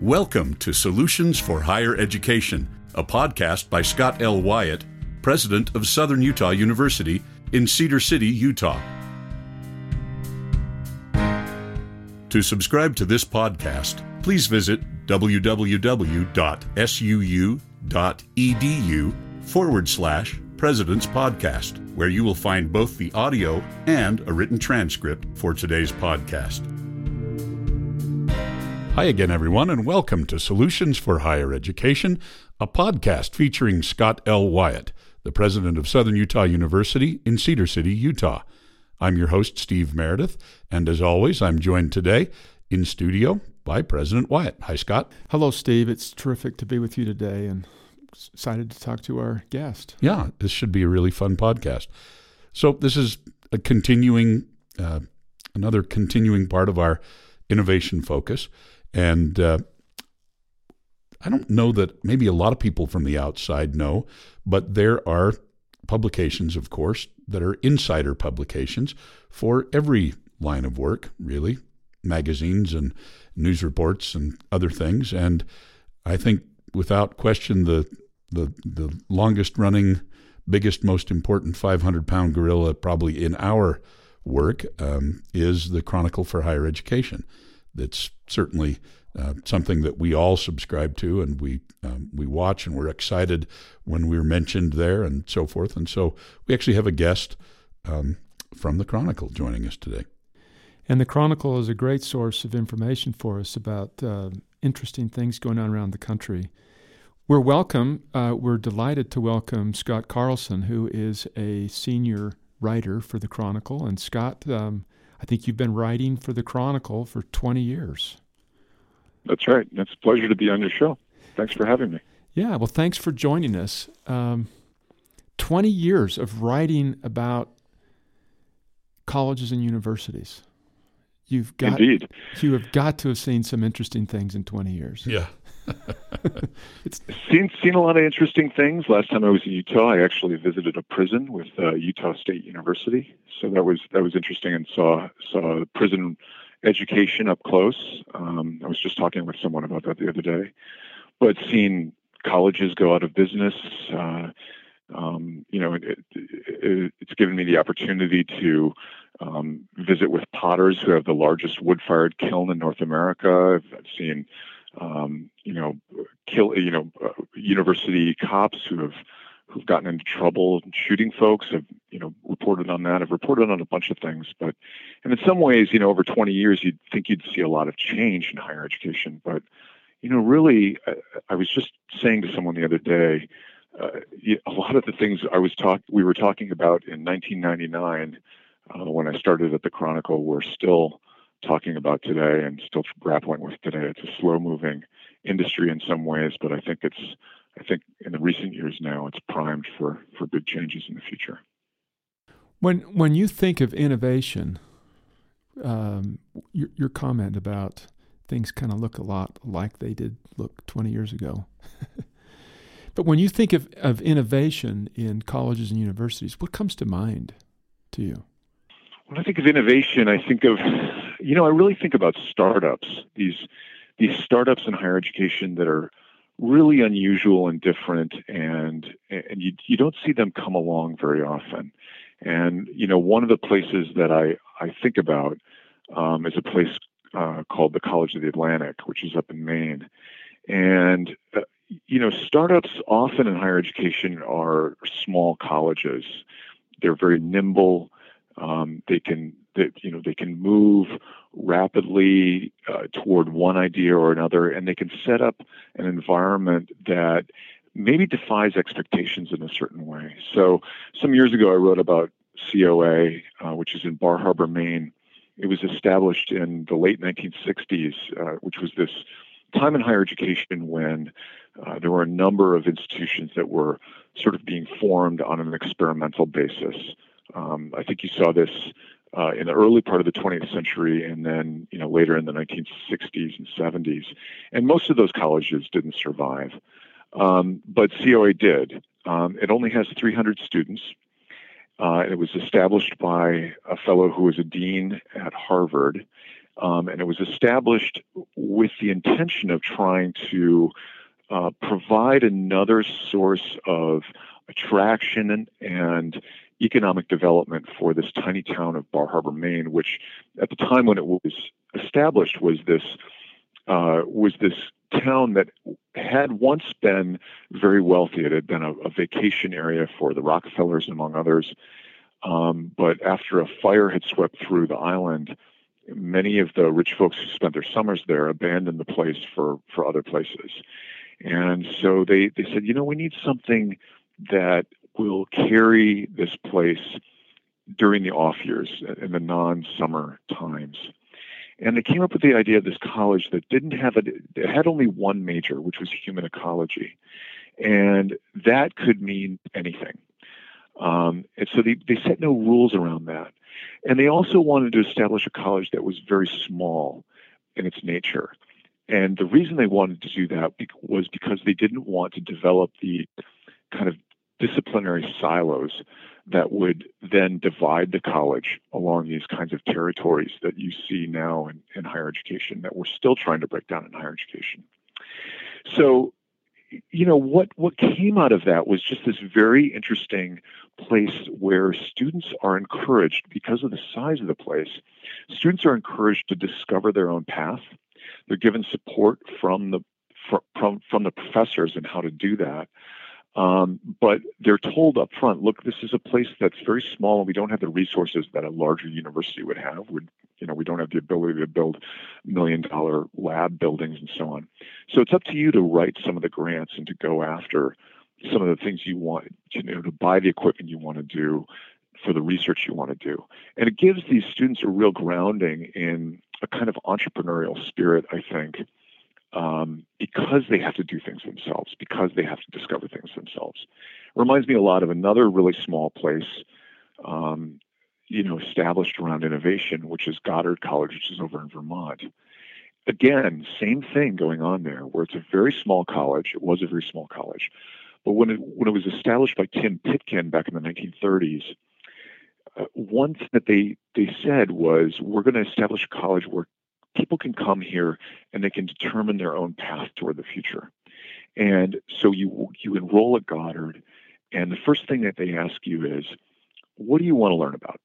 [0.00, 4.40] Welcome to Solutions for Higher Education, a podcast by Scott L.
[4.40, 4.84] Wyatt,
[5.22, 7.20] president of Southern Utah University
[7.50, 8.80] in Cedar City, Utah.
[12.30, 15.84] To subscribe to this podcast, please visit www.suu.edu
[19.42, 25.26] forward slash President's Podcast, where you will find both the audio and a written transcript
[25.36, 26.77] for today's podcast.
[28.98, 32.18] Hi again, everyone, and welcome to Solutions for Higher Education,
[32.58, 34.48] a podcast featuring Scott L.
[34.48, 34.90] Wyatt,
[35.22, 38.42] the president of Southern Utah University in Cedar City, Utah.
[39.00, 40.36] I'm your host, Steve Meredith,
[40.68, 42.28] and as always, I'm joined today
[42.70, 44.56] in studio by President Wyatt.
[44.62, 45.12] Hi, Scott.
[45.30, 45.88] Hello, Steve.
[45.88, 47.68] It's terrific to be with you today and
[48.12, 49.94] excited to talk to our guest.
[50.00, 51.86] Yeah, this should be a really fun podcast.
[52.52, 53.18] So, this is
[53.52, 54.46] a continuing,
[54.76, 54.98] uh,
[55.54, 57.00] another continuing part of our
[57.48, 58.48] innovation focus.
[58.94, 59.58] And uh,
[61.20, 64.06] I don't know that maybe a lot of people from the outside know,
[64.46, 65.34] but there are
[65.86, 68.94] publications, of course, that are insider publications
[69.30, 71.58] for every line of work, really
[72.04, 72.94] magazines and
[73.34, 75.12] news reports and other things.
[75.12, 75.44] And
[76.06, 76.42] I think
[76.74, 77.86] without question, the,
[78.30, 80.00] the, the longest running,
[80.48, 83.80] biggest, most important 500 pound gorilla probably in our
[84.24, 87.24] work um, is the Chronicle for Higher Education
[87.74, 88.78] that's certainly
[89.18, 93.46] uh, something that we all subscribe to and we um, we watch and we're excited
[93.84, 95.76] when we're mentioned there and so forth.
[95.76, 96.14] And so
[96.46, 97.36] we actually have a guest
[97.84, 98.16] um,
[98.54, 100.04] from the Chronicle joining us today.
[100.88, 104.30] And the Chronicle is a great source of information for us about uh,
[104.62, 106.50] interesting things going on around the country.
[107.26, 108.04] We're welcome.
[108.14, 113.86] Uh, we're delighted to welcome Scott Carlson, who is a senior writer for the Chronicle.
[113.86, 114.86] And Scott, um,
[115.20, 118.18] I think you've been writing for the Chronicle for 20 years.
[119.24, 119.66] That's right.
[119.72, 120.98] It's a pleasure to be on your show.
[121.36, 122.00] Thanks for having me.
[122.34, 123.88] Yeah, well, thanks for joining us.
[124.06, 124.48] Um,
[125.38, 127.50] 20 years of writing about
[129.06, 130.42] colleges and universities.
[131.26, 132.08] You've got Indeed.
[132.40, 135.06] you have got to have seen some interesting things in 20 years.
[135.06, 135.26] Yeah.
[136.84, 138.88] It's seen seen a lot of interesting things.
[138.88, 142.44] Last time I was in Utah, I actually visited a prison with uh, Utah State
[142.44, 146.16] University, so that was that was interesting and saw saw prison
[146.64, 148.02] education up close.
[148.14, 150.52] Um, I was just talking with someone about that the other day,
[151.20, 151.92] but seeing
[152.24, 153.54] colleges go out of business.
[153.92, 154.30] Uh,
[154.94, 158.72] um, you know, it, it, it's given me the opportunity to
[159.20, 163.60] um, visit with potters who have the largest wood-fired kiln in North America.
[163.60, 164.26] I've, I've seen,
[164.80, 165.76] um, you know,
[166.26, 168.94] kill, you know, uh, university cops who have
[169.46, 170.60] who've gotten into trouble.
[170.72, 174.26] Shooting folks have you know reported on that have reported on a bunch of things.
[174.38, 174.54] But
[175.04, 177.68] and in some ways you know over 20 years you'd think you'd see a lot
[177.68, 179.20] of change in higher education.
[179.24, 179.42] But
[180.02, 180.94] you know really i,
[181.30, 183.28] I was just saying to someone the other day
[183.80, 184.00] uh,
[184.46, 188.16] a lot of the things i was talk we were talking about in 1999
[188.74, 191.00] uh, when I started at the Chronicle, we're still
[191.46, 193.92] talking about today and still grappling with today.
[193.96, 194.84] It's a slow moving
[195.24, 197.16] industry in some ways, but I think it's
[197.58, 201.00] I think in the recent years now it's primed for for big changes in the
[201.00, 201.40] future.
[202.60, 204.58] When when you think of innovation,
[205.62, 206.18] um,
[206.52, 207.86] your, your comment about
[208.28, 211.46] things kind of look a lot like they did look 20 years ago.
[212.94, 217.34] but when you think of, of innovation in colleges and universities, what comes to mind
[217.92, 218.24] to you?
[219.08, 220.58] When I think of innovation, I think of,
[221.18, 222.86] you know, I really think about startups.
[223.14, 223.36] These
[223.98, 225.90] these startups in higher education that are
[226.38, 231.72] really unusual and different, and and you you don't see them come along very often.
[232.20, 235.38] And you know, one of the places that I I think about
[235.96, 236.78] um, is a place
[237.14, 239.88] uh, called the College of the Atlantic, which is up in Maine.
[240.50, 241.40] And uh,
[241.86, 246.04] you know, startups often in higher education are small colleges.
[246.82, 247.90] They're very nimble.
[248.40, 250.86] Um, they can, you know, they can move
[251.32, 255.42] rapidly uh, toward one idea or another, and they can set up
[255.76, 257.26] an environment that
[257.74, 260.16] maybe defies expectations in a certain way.
[260.34, 260.60] So,
[261.00, 262.10] some years ago, I wrote about
[262.50, 264.92] COA, uh, which is in Bar Harbor, Maine.
[265.36, 268.90] It was established in the late 1960s, uh, which was this
[269.54, 271.12] time in higher education when
[271.64, 273.80] uh, there were a number of institutions that were
[274.16, 276.76] sort of being formed on an experimental basis.
[277.34, 278.50] Um, I think you saw this
[279.16, 282.24] uh, in the early part of the 20th century, and then you know later in
[282.24, 284.04] the 1960s and 70s.
[284.52, 286.52] And most of those colleges didn't survive,
[287.12, 288.82] um, but COA did.
[289.06, 290.82] Um, it only has 300 students.
[291.78, 296.04] Uh, it was established by a fellow who was a dean at Harvard,
[296.60, 298.02] um, and it was established
[298.36, 300.70] with the intention of trying to
[301.30, 304.02] uh, provide another source of
[304.48, 306.22] attraction and, and
[306.60, 310.00] economic development for this tiny town of Bar Harbor, Maine, which
[310.40, 312.82] at the time when it was established was this
[313.68, 314.54] uh, was this
[315.04, 315.48] town that
[315.94, 317.18] had once been
[317.52, 318.24] very wealthy.
[318.24, 321.54] It had been a, a vacation area for the Rockefellers, among others.
[322.22, 325.36] Um, but after a fire had swept through the island,
[325.86, 329.86] many of the rich folks who spent their summers there abandoned the place for, for
[329.86, 330.50] other places.
[331.20, 333.76] And so they, they said, you know, we need something
[334.30, 334.66] that
[334.98, 336.98] will carry this place
[337.76, 340.76] during the off years in the non summer times.
[341.60, 344.02] And they came up with the idea of this college that didn't have a,
[344.36, 346.96] it had only one major, which was human ecology.
[347.62, 349.98] And that could mean anything.
[350.78, 353.32] Um, and so they, they set no rules around that.
[353.84, 357.04] And they also wanted to establish a college that was very small
[357.56, 358.32] in its nature.
[358.88, 362.70] And the reason they wanted to do that was because they didn't want to develop
[362.80, 363.08] the
[363.72, 363.96] kind of
[364.38, 365.82] disciplinary silos
[366.26, 371.48] that would then divide the college along these kinds of territories that you see now
[371.48, 374.62] in, in higher education that we're still trying to break down in higher education.
[375.74, 376.12] So,
[376.90, 380.40] you know, what, what came out of that was just this very interesting
[380.78, 384.68] place where students are encouraged, because of the size of the place,
[385.30, 387.62] students are encouraged to discover their own path.
[388.26, 389.80] They're given support from the
[390.58, 392.68] from, from the professors and how to do that.
[393.38, 397.26] Um, but they're told up front, look, this is a place that's very small and
[397.28, 399.88] we don't have the resources that a larger university would have.
[399.90, 400.00] we
[400.40, 401.82] you know, we don't have the ability to build
[402.24, 404.48] million dollar lab buildings and so on.
[404.88, 407.76] So it's up to you to write some of the grants and to go after
[408.32, 411.04] some of the things you want, you know, to buy the equipment you want to
[411.04, 411.46] do
[412.04, 413.24] for the research you want to do.
[413.56, 418.22] And it gives these students a real grounding in a kind of entrepreneurial spirit, I
[418.32, 418.56] think,
[419.32, 423.66] um, because they have to do things themselves, because they have to discover things themselves.
[424.14, 426.44] It reminds me a lot of another really small place,
[427.04, 427.60] um,
[428.08, 432.02] you know, established around innovation, which is Goddard College, which is over in Vermont.
[432.86, 436.32] Again, same thing going on there, where it's a very small college.
[436.34, 437.50] It was a very small college,
[438.04, 441.42] but when it when it was established by Tim Pitkin back in the 1930s,
[442.58, 446.46] uh, one thing that they they said was, we're going to establish a college where
[446.98, 447.98] people can come here
[448.32, 450.70] and they can determine their own path toward the future.
[451.36, 453.82] And so you you enroll at Goddard,
[454.32, 456.04] and the first thing that they ask you is,
[456.76, 457.80] what do you want to learn about?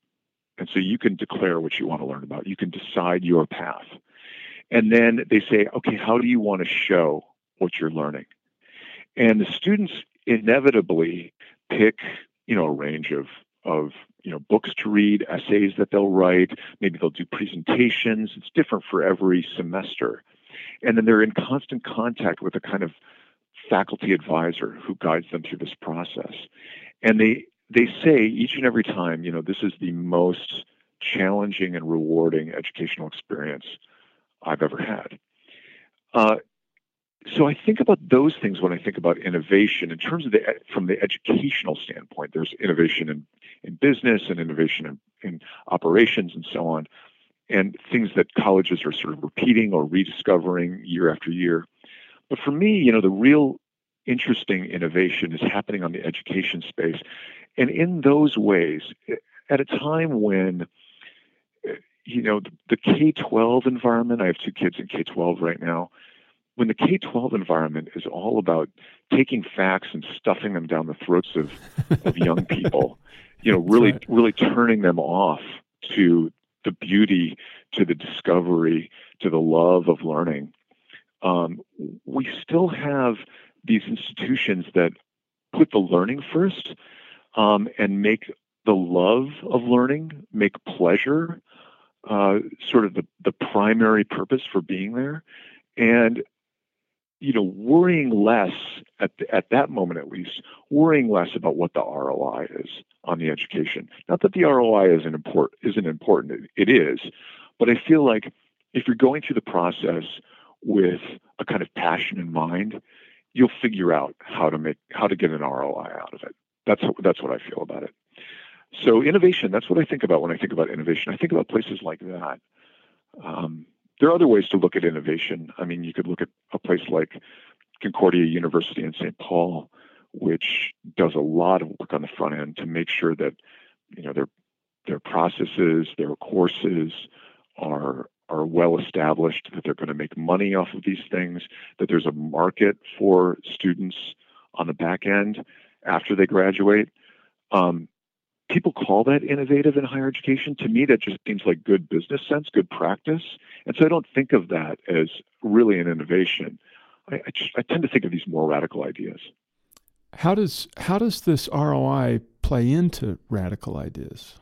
[0.58, 2.48] And so you can declare what you want to learn about.
[2.48, 3.86] You can decide your path.
[4.72, 7.24] And then they say, okay, how do you want to show
[7.60, 8.26] what you're learning?
[9.16, 9.94] And the students
[10.26, 11.34] inevitably
[11.70, 12.00] pick,
[12.48, 13.28] you know, a range of
[13.66, 13.92] of
[14.24, 16.52] you know books to read, essays that they'll write.
[16.82, 18.32] Maybe they'll do presentations.
[18.36, 20.24] It's different for every semester,
[20.82, 22.92] and then they're in constant contact with a kind of
[23.70, 26.34] faculty advisor who guides them through this process.
[27.02, 30.66] And they they say each and every time, you know, this is the most
[31.00, 33.66] challenging and rewarding educational experience
[34.42, 35.20] I've ever had.
[36.14, 36.38] Uh,
[37.36, 40.42] so I think about those things when I think about innovation in terms of the
[40.74, 42.32] from the educational standpoint.
[42.34, 43.26] There's innovation in,
[43.64, 46.88] in business and innovation in, in operations and so on,
[47.50, 51.66] and things that colleges are sort of repeating or rediscovering year after year.
[52.30, 53.58] But for me, you know, the real
[54.06, 57.02] interesting innovation is happening on the education space,
[57.58, 58.82] and in those ways,
[59.50, 60.68] at a time when
[62.06, 64.22] you know the, the K-12 environment.
[64.22, 65.90] I have two kids in K-12 right now
[66.56, 68.70] when the K 12 environment is all about
[69.12, 71.52] taking facts and stuffing them down the throats of,
[72.06, 73.00] of young people,
[73.44, 74.06] you know, really, right.
[74.08, 75.42] really turning them off
[75.96, 76.32] to
[76.64, 77.38] the beauty,
[77.74, 80.54] to the discovery, to the love of learning,
[81.22, 81.62] um,
[82.06, 83.16] we still have
[83.64, 84.92] these institutions that
[85.54, 86.76] put the learning first
[87.36, 88.32] um, and make
[88.66, 91.42] the love of learning, make pleasure
[92.10, 95.24] uh, sort of the, the primary purpose for being there.
[95.78, 96.24] And
[97.24, 98.52] you know, worrying less
[99.00, 102.70] at the, at that moment at least, worrying less about what the ROI is
[103.06, 103.88] on the education.
[104.10, 106.50] Not that the ROI isn't important, isn't important.
[106.58, 107.00] It, it is,
[107.58, 108.34] but I feel like
[108.74, 110.04] if you're going through the process
[110.66, 111.00] with
[111.40, 112.82] a kind of passion in mind,
[113.32, 116.36] you'll figure out how to make how to get an ROI out of it.
[116.66, 117.96] That's that's what I feel about it.
[118.82, 121.14] So innovation, that's what I think about when I think about innovation.
[121.14, 122.42] I think about places like that.
[123.24, 123.66] Um,
[124.00, 125.54] there are other ways to look at innovation.
[125.58, 127.22] I mean, you could look at a place like
[127.82, 129.18] Concordia University in St.
[129.18, 129.70] Paul,
[130.14, 133.34] which does a lot of work on the front end to make sure that
[133.96, 134.28] you know their
[134.88, 136.92] their processes, their courses
[137.58, 141.44] are are well established, that they're going to make money off of these things,
[141.78, 143.96] that there's a market for students
[144.56, 145.44] on the back end
[145.86, 146.90] after they graduate.
[147.52, 147.88] Um,
[148.54, 150.56] people call that innovative in higher education.
[150.60, 153.24] To me, that just seems like good business sense, good practice.
[153.66, 155.10] And so I don't think of that as
[155.42, 156.60] really an innovation.
[157.12, 159.20] I, I, just, I tend to think of these more radical ideas.
[160.14, 164.36] How does how does this ROI play into radical ideas?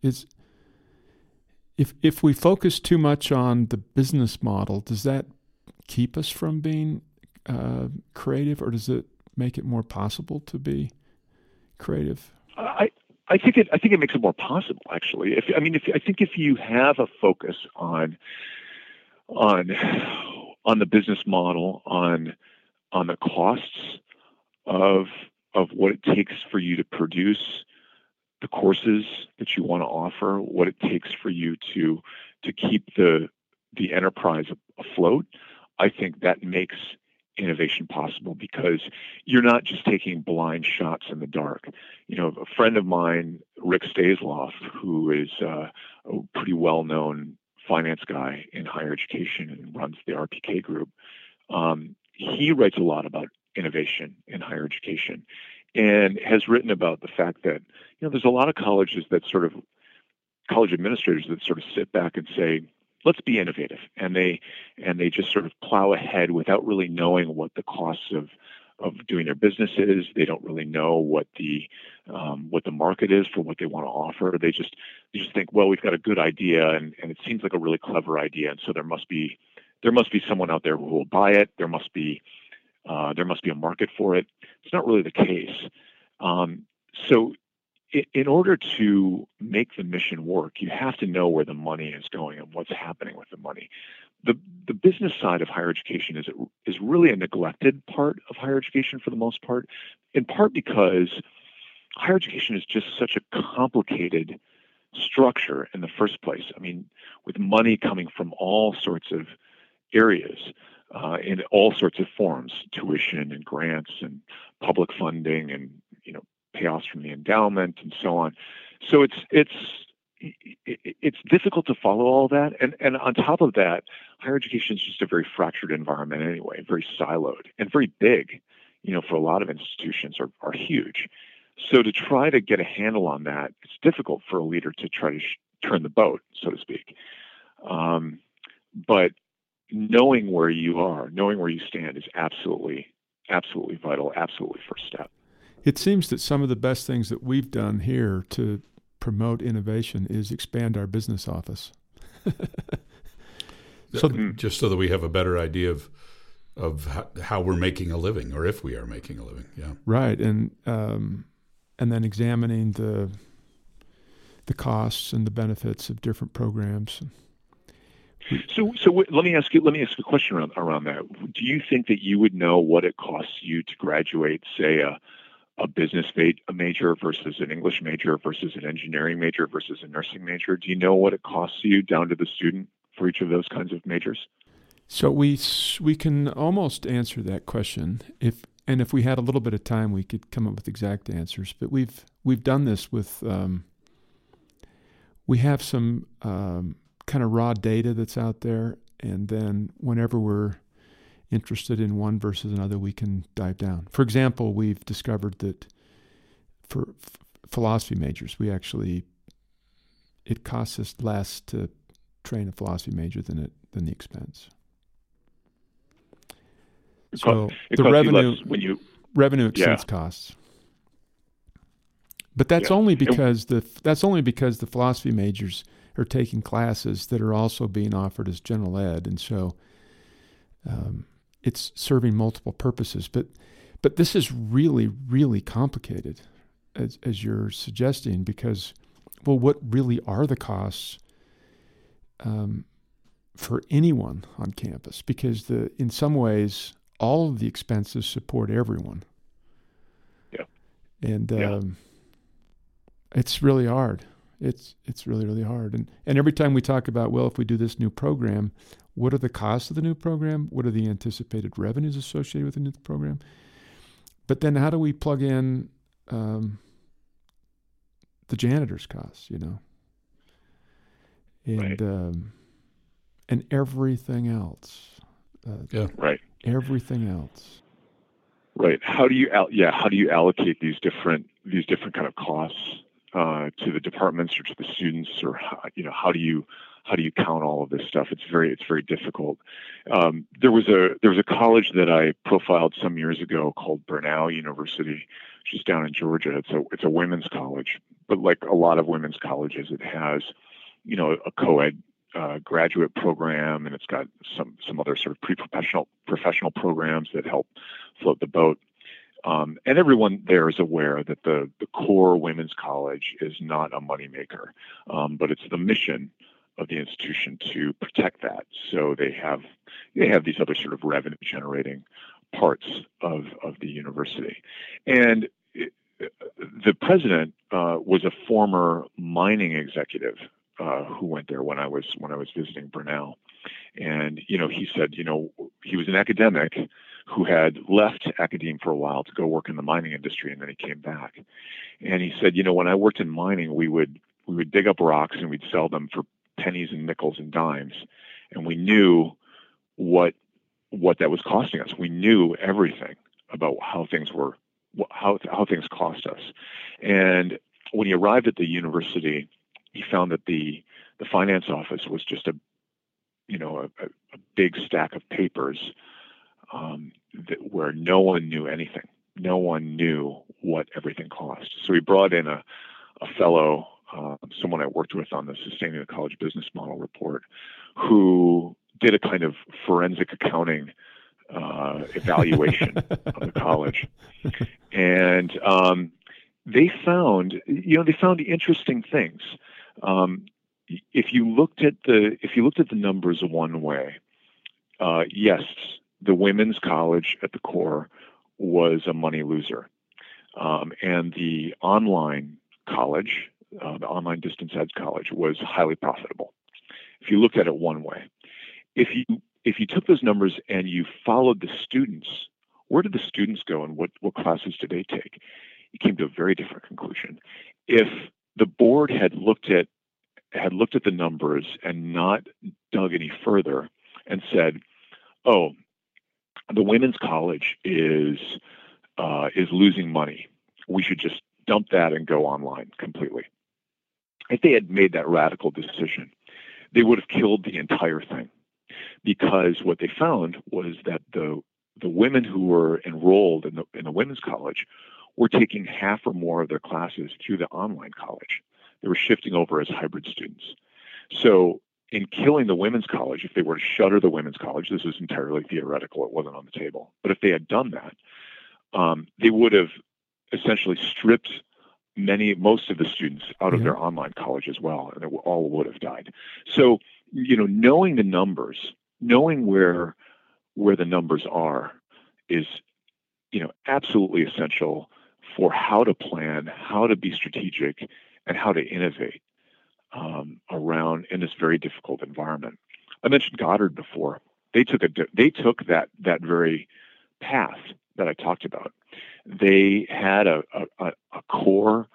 [0.00, 0.26] Is
[1.76, 5.26] if if we focus too much on the business model, does that
[5.88, 7.02] keep us from being
[7.46, 9.06] uh, creative, or does it
[9.36, 10.92] make it more possible to be
[11.78, 12.30] creative?
[12.56, 12.90] I
[13.32, 15.32] I think it I think it makes it more possible actually.
[15.32, 18.18] If I mean if I think if you have a focus on
[19.28, 19.70] on
[20.66, 22.36] on the business model, on
[22.92, 23.98] on the costs
[24.66, 25.06] of
[25.54, 27.64] of what it takes for you to produce
[28.42, 29.04] the courses
[29.38, 32.02] that you want to offer, what it takes for you to
[32.44, 33.28] to keep the
[33.74, 34.44] the enterprise
[34.78, 35.24] afloat,
[35.78, 36.76] I think that makes
[37.38, 38.80] innovation possible because
[39.24, 41.68] you're not just taking blind shots in the dark.
[42.06, 45.68] You know, a friend of mine, Rick Staisloff, who is uh,
[46.04, 47.36] a pretty well-known
[47.66, 50.90] finance guy in higher education and runs the RPK group,
[51.48, 55.24] um, he writes a lot about innovation in higher education
[55.74, 59.24] and has written about the fact that you know there's a lot of colleges that
[59.26, 59.52] sort of
[60.50, 62.62] college administrators that sort of sit back and say
[63.04, 63.78] let's be innovative.
[63.96, 64.40] And they
[64.78, 68.28] and they just sort of plow ahead without really knowing what the costs of
[68.78, 70.06] of doing their business is.
[70.16, 71.68] They don't really know what the
[72.12, 74.36] um, what the market is for what they want to offer.
[74.40, 74.74] They just
[75.12, 77.58] they just think well we've got a good idea and, and it seems like a
[77.58, 78.50] really clever idea.
[78.50, 79.38] And so there must be
[79.82, 81.50] there must be someone out there who will buy it.
[81.58, 82.22] There must be
[82.88, 84.26] uh, there must be a market for it.
[84.64, 85.54] It's not really the case.
[86.20, 86.66] Um,
[87.08, 87.34] so,
[87.92, 92.04] in, order to make the mission work, you have to know where the money is
[92.08, 93.68] going and what's happening with the money.
[94.24, 96.26] The, the business side of higher education is,
[96.66, 99.68] is really a neglected part of higher education for the most part,
[100.14, 101.20] in part because
[101.96, 104.38] higher education is just such a complicated
[104.94, 106.44] structure in the first place.
[106.56, 106.86] I mean,
[107.26, 109.26] with money coming from all sorts of
[109.92, 110.38] areas
[110.94, 114.20] uh, in all sorts of forms, tuition and grants and
[114.60, 115.70] public funding and
[116.04, 116.22] you know
[116.54, 118.34] payoffs from the endowment and so on.
[118.90, 119.52] So it's it's
[120.64, 123.84] it's difficult to follow all that, and and on top of that,
[124.18, 128.40] higher education is just a very fractured environment anyway, very siloed and very big.
[128.82, 131.08] You know, for a lot of institutions are are huge.
[131.70, 134.88] So to try to get a handle on that, it's difficult for a leader to
[134.88, 136.96] try to sh- turn the boat, so to speak.
[137.62, 138.20] Um,
[138.74, 139.12] but
[139.70, 142.88] knowing where you are, knowing where you stand is absolutely,
[143.28, 145.10] absolutely vital, absolutely first step.
[145.64, 148.62] It seems that some of the best things that we've done here to
[149.00, 151.72] promote innovation is expand our business office.
[153.94, 155.90] so just so that we have a better idea of
[156.54, 159.46] of how, how, we're making a living or if we are making a living.
[159.56, 159.72] Yeah.
[159.86, 161.24] Right, and um,
[161.78, 163.10] and then examining the
[164.46, 167.00] the costs and the benefits of different programs.
[168.54, 169.60] So, so w- let me ask you.
[169.62, 171.32] Let me ask a question around around that.
[171.32, 175.00] Do you think that you would know what it costs you to graduate, say, a
[175.58, 176.06] a business
[176.52, 180.56] major versus an English major versus an engineering major versus a nursing major?
[180.56, 183.48] Do you know what it costs you down to the student for each of those
[183.48, 184.26] kinds of majors?
[184.88, 185.38] So we
[185.80, 189.64] we can almost answer that question if and if we had a little bit of
[189.64, 191.54] time, we could come up with exact answers.
[191.58, 193.64] But we've we've done this with um,
[195.26, 200.56] we have some um, kind of raw data that's out there, and then whenever we're
[201.32, 203.88] interested in one versus another, we can dive down.
[203.90, 205.66] For example, we've discovered that
[206.68, 209.04] for f- philosophy majors, we actually
[210.24, 211.68] it costs us less to
[212.22, 214.48] train a philosophy major than it than the expense.
[217.14, 218.78] So the revenue when you
[219.14, 219.90] revenue expense yeah.
[219.90, 220.36] costs.
[222.34, 222.76] But that's yeah.
[222.76, 225.64] only because the that's only because the philosophy majors
[225.98, 229.54] are taking classes that are also being offered as general ed, and so
[230.66, 231.04] um,
[231.42, 233.08] it's serving multiple purposes.
[233.08, 233.26] But
[233.80, 236.20] but this is really really complicated,
[236.74, 238.74] as as you're suggesting, because
[239.24, 240.98] well, what really are the costs
[242.20, 242.64] um,
[243.36, 245.02] for anyone on campus?
[245.02, 249.02] Because the in some ways all of the expenses support everyone.
[250.30, 250.44] Yeah.
[251.02, 251.54] And yeah.
[251.54, 251.76] Um,
[253.14, 254.06] it's really hard
[254.42, 255.72] it's it's really really hard.
[255.72, 258.52] And and every time we talk about well, if we do this new program,
[258.94, 260.48] what are the costs of the new program?
[260.50, 263.20] What are the anticipated revenues associated with the new program?
[264.26, 265.68] But then how do we plug in
[266.08, 266.58] um,
[268.28, 269.30] the janitor's costs?
[269.30, 269.58] You know,
[271.46, 271.82] and right.
[271.82, 272.32] um,
[273.28, 275.00] and everything else.
[275.46, 275.88] Uh, yeah.
[275.96, 276.20] Right.
[276.44, 277.62] Everything else.
[278.54, 278.80] Right.
[278.82, 282.58] How do you yeah How do you allocate these different these different kind of costs
[283.14, 286.46] uh, to the departments or to the students, or how, you know how do you
[286.84, 288.08] how do you count all of this stuff?
[288.10, 289.38] It's very it's very difficult.
[289.90, 293.86] Um, there was a there was a college that I profiled some years ago called
[293.86, 295.06] Brenau University,
[295.52, 296.36] is down in Georgia.
[296.36, 300.22] It's a it's a women's college, but like a lot of women's colleges, it has
[300.84, 301.82] you know a co-ed
[302.14, 307.26] uh, graduate program, and it's got some some other sort of pre-professional professional programs that
[307.26, 307.46] help
[308.00, 308.58] float the boat.
[309.24, 313.80] Um, and everyone there is aware that the, the core women's college is not a
[313.80, 314.48] moneymaker,
[314.90, 316.10] um, but it's the mission
[316.58, 318.46] of the institution to protect that.
[318.70, 319.40] So they have
[319.96, 321.84] they have these other sort of revenue generating
[322.34, 322.66] parts
[323.00, 324.42] of of the university,
[324.86, 325.72] and it,
[326.64, 330.16] the president uh, was a former mining executive
[330.58, 333.14] uh, who went there when I was when I was visiting Brenau,
[333.76, 335.30] and you know he said you know
[335.64, 336.54] he was an academic
[337.06, 340.40] who had left academia for a while to go work in the mining industry, and
[340.40, 341.14] then he came back,
[341.80, 344.66] and he said you know when I worked in mining we would we would dig
[344.66, 346.02] up rocks and we'd sell them for
[346.42, 347.74] pennies and nickels and dimes,
[348.32, 349.12] and we knew
[349.76, 350.14] what
[350.70, 351.70] what that was costing us.
[351.78, 352.94] We knew everything
[353.32, 354.36] about how things were
[354.90, 356.20] how how things cost us,
[356.82, 357.38] and
[357.72, 359.28] when he arrived at the university
[359.72, 360.62] he found that the
[360.98, 362.34] the finance office was just a
[363.26, 365.58] you know a, a big stack of papers
[366.52, 366.92] um,
[367.28, 368.88] that, where no one knew anything.
[369.16, 371.50] No one knew what everything cost.
[371.66, 372.42] So he brought in a
[373.00, 377.22] a fellow, uh, someone I worked with on the Sustaining the College Business Model report,
[377.76, 379.34] who did a kind of
[379.66, 380.72] forensic accounting
[381.30, 383.86] uh, evaluation of the college,
[384.72, 385.92] and um,
[386.46, 389.20] they found, you know, they found interesting things.
[389.82, 390.26] Um,
[390.92, 393.96] if you looked at the if you looked at the numbers one way,
[394.80, 395.42] uh, yes,
[396.00, 397.88] the women's college at the core
[398.38, 399.68] was a money loser,
[400.38, 402.36] um, and the online
[402.68, 406.32] college, uh, the online distance ed college, was highly profitable.
[407.00, 408.04] If you looked at it one way,
[408.74, 412.06] if you if you took those numbers and you followed the students,
[412.68, 415.20] where did the students go and what what classes did they take?
[415.72, 417.18] You came to a very different conclusion.
[417.66, 417.88] If
[418.36, 419.66] the board had looked at
[420.32, 422.26] had looked at the numbers and not
[422.72, 423.68] dug any further
[424.06, 424.60] and said,
[425.24, 425.50] "Oh,
[426.52, 428.18] the women's college is
[428.98, 430.28] uh, is losing money.
[430.68, 433.24] We should just dump that and go online completely."
[434.32, 436.10] If they had made that radical decision,
[436.74, 438.30] they would have killed the entire thing,
[439.04, 441.42] because what they found was that the
[441.80, 444.66] the women who were enrolled in the in the women's college
[445.16, 448.42] were taking half or more of their classes through the online college.
[448.80, 450.42] They were shifting over as hybrid students.
[451.10, 454.86] So, in killing the women's college, if they were to shutter the women's college, this
[454.86, 456.90] is entirely theoretical, it wasn't on the table.
[457.02, 457.94] But if they had done that,
[458.72, 459.68] um, they would have
[460.32, 461.28] essentially stripped
[461.96, 463.64] many, most of the students out of yeah.
[463.64, 466.12] their online college as well, and they all would have died.
[466.46, 466.78] So,
[467.12, 469.94] you know, knowing the numbers, knowing where
[470.54, 471.72] where the numbers are,
[472.28, 472.46] is
[473.30, 474.88] you know absolutely essential
[475.36, 477.88] for how to plan, how to be strategic,
[478.26, 479.22] and how to innovate
[479.92, 482.58] um, around in this very difficult environment.
[483.04, 484.20] I mentioned Goddard before.
[484.54, 486.68] They took a they took that that very
[487.20, 487.58] path
[487.96, 488.72] that I talked about.
[489.26, 490.42] They had a
[490.78, 491.88] a, a core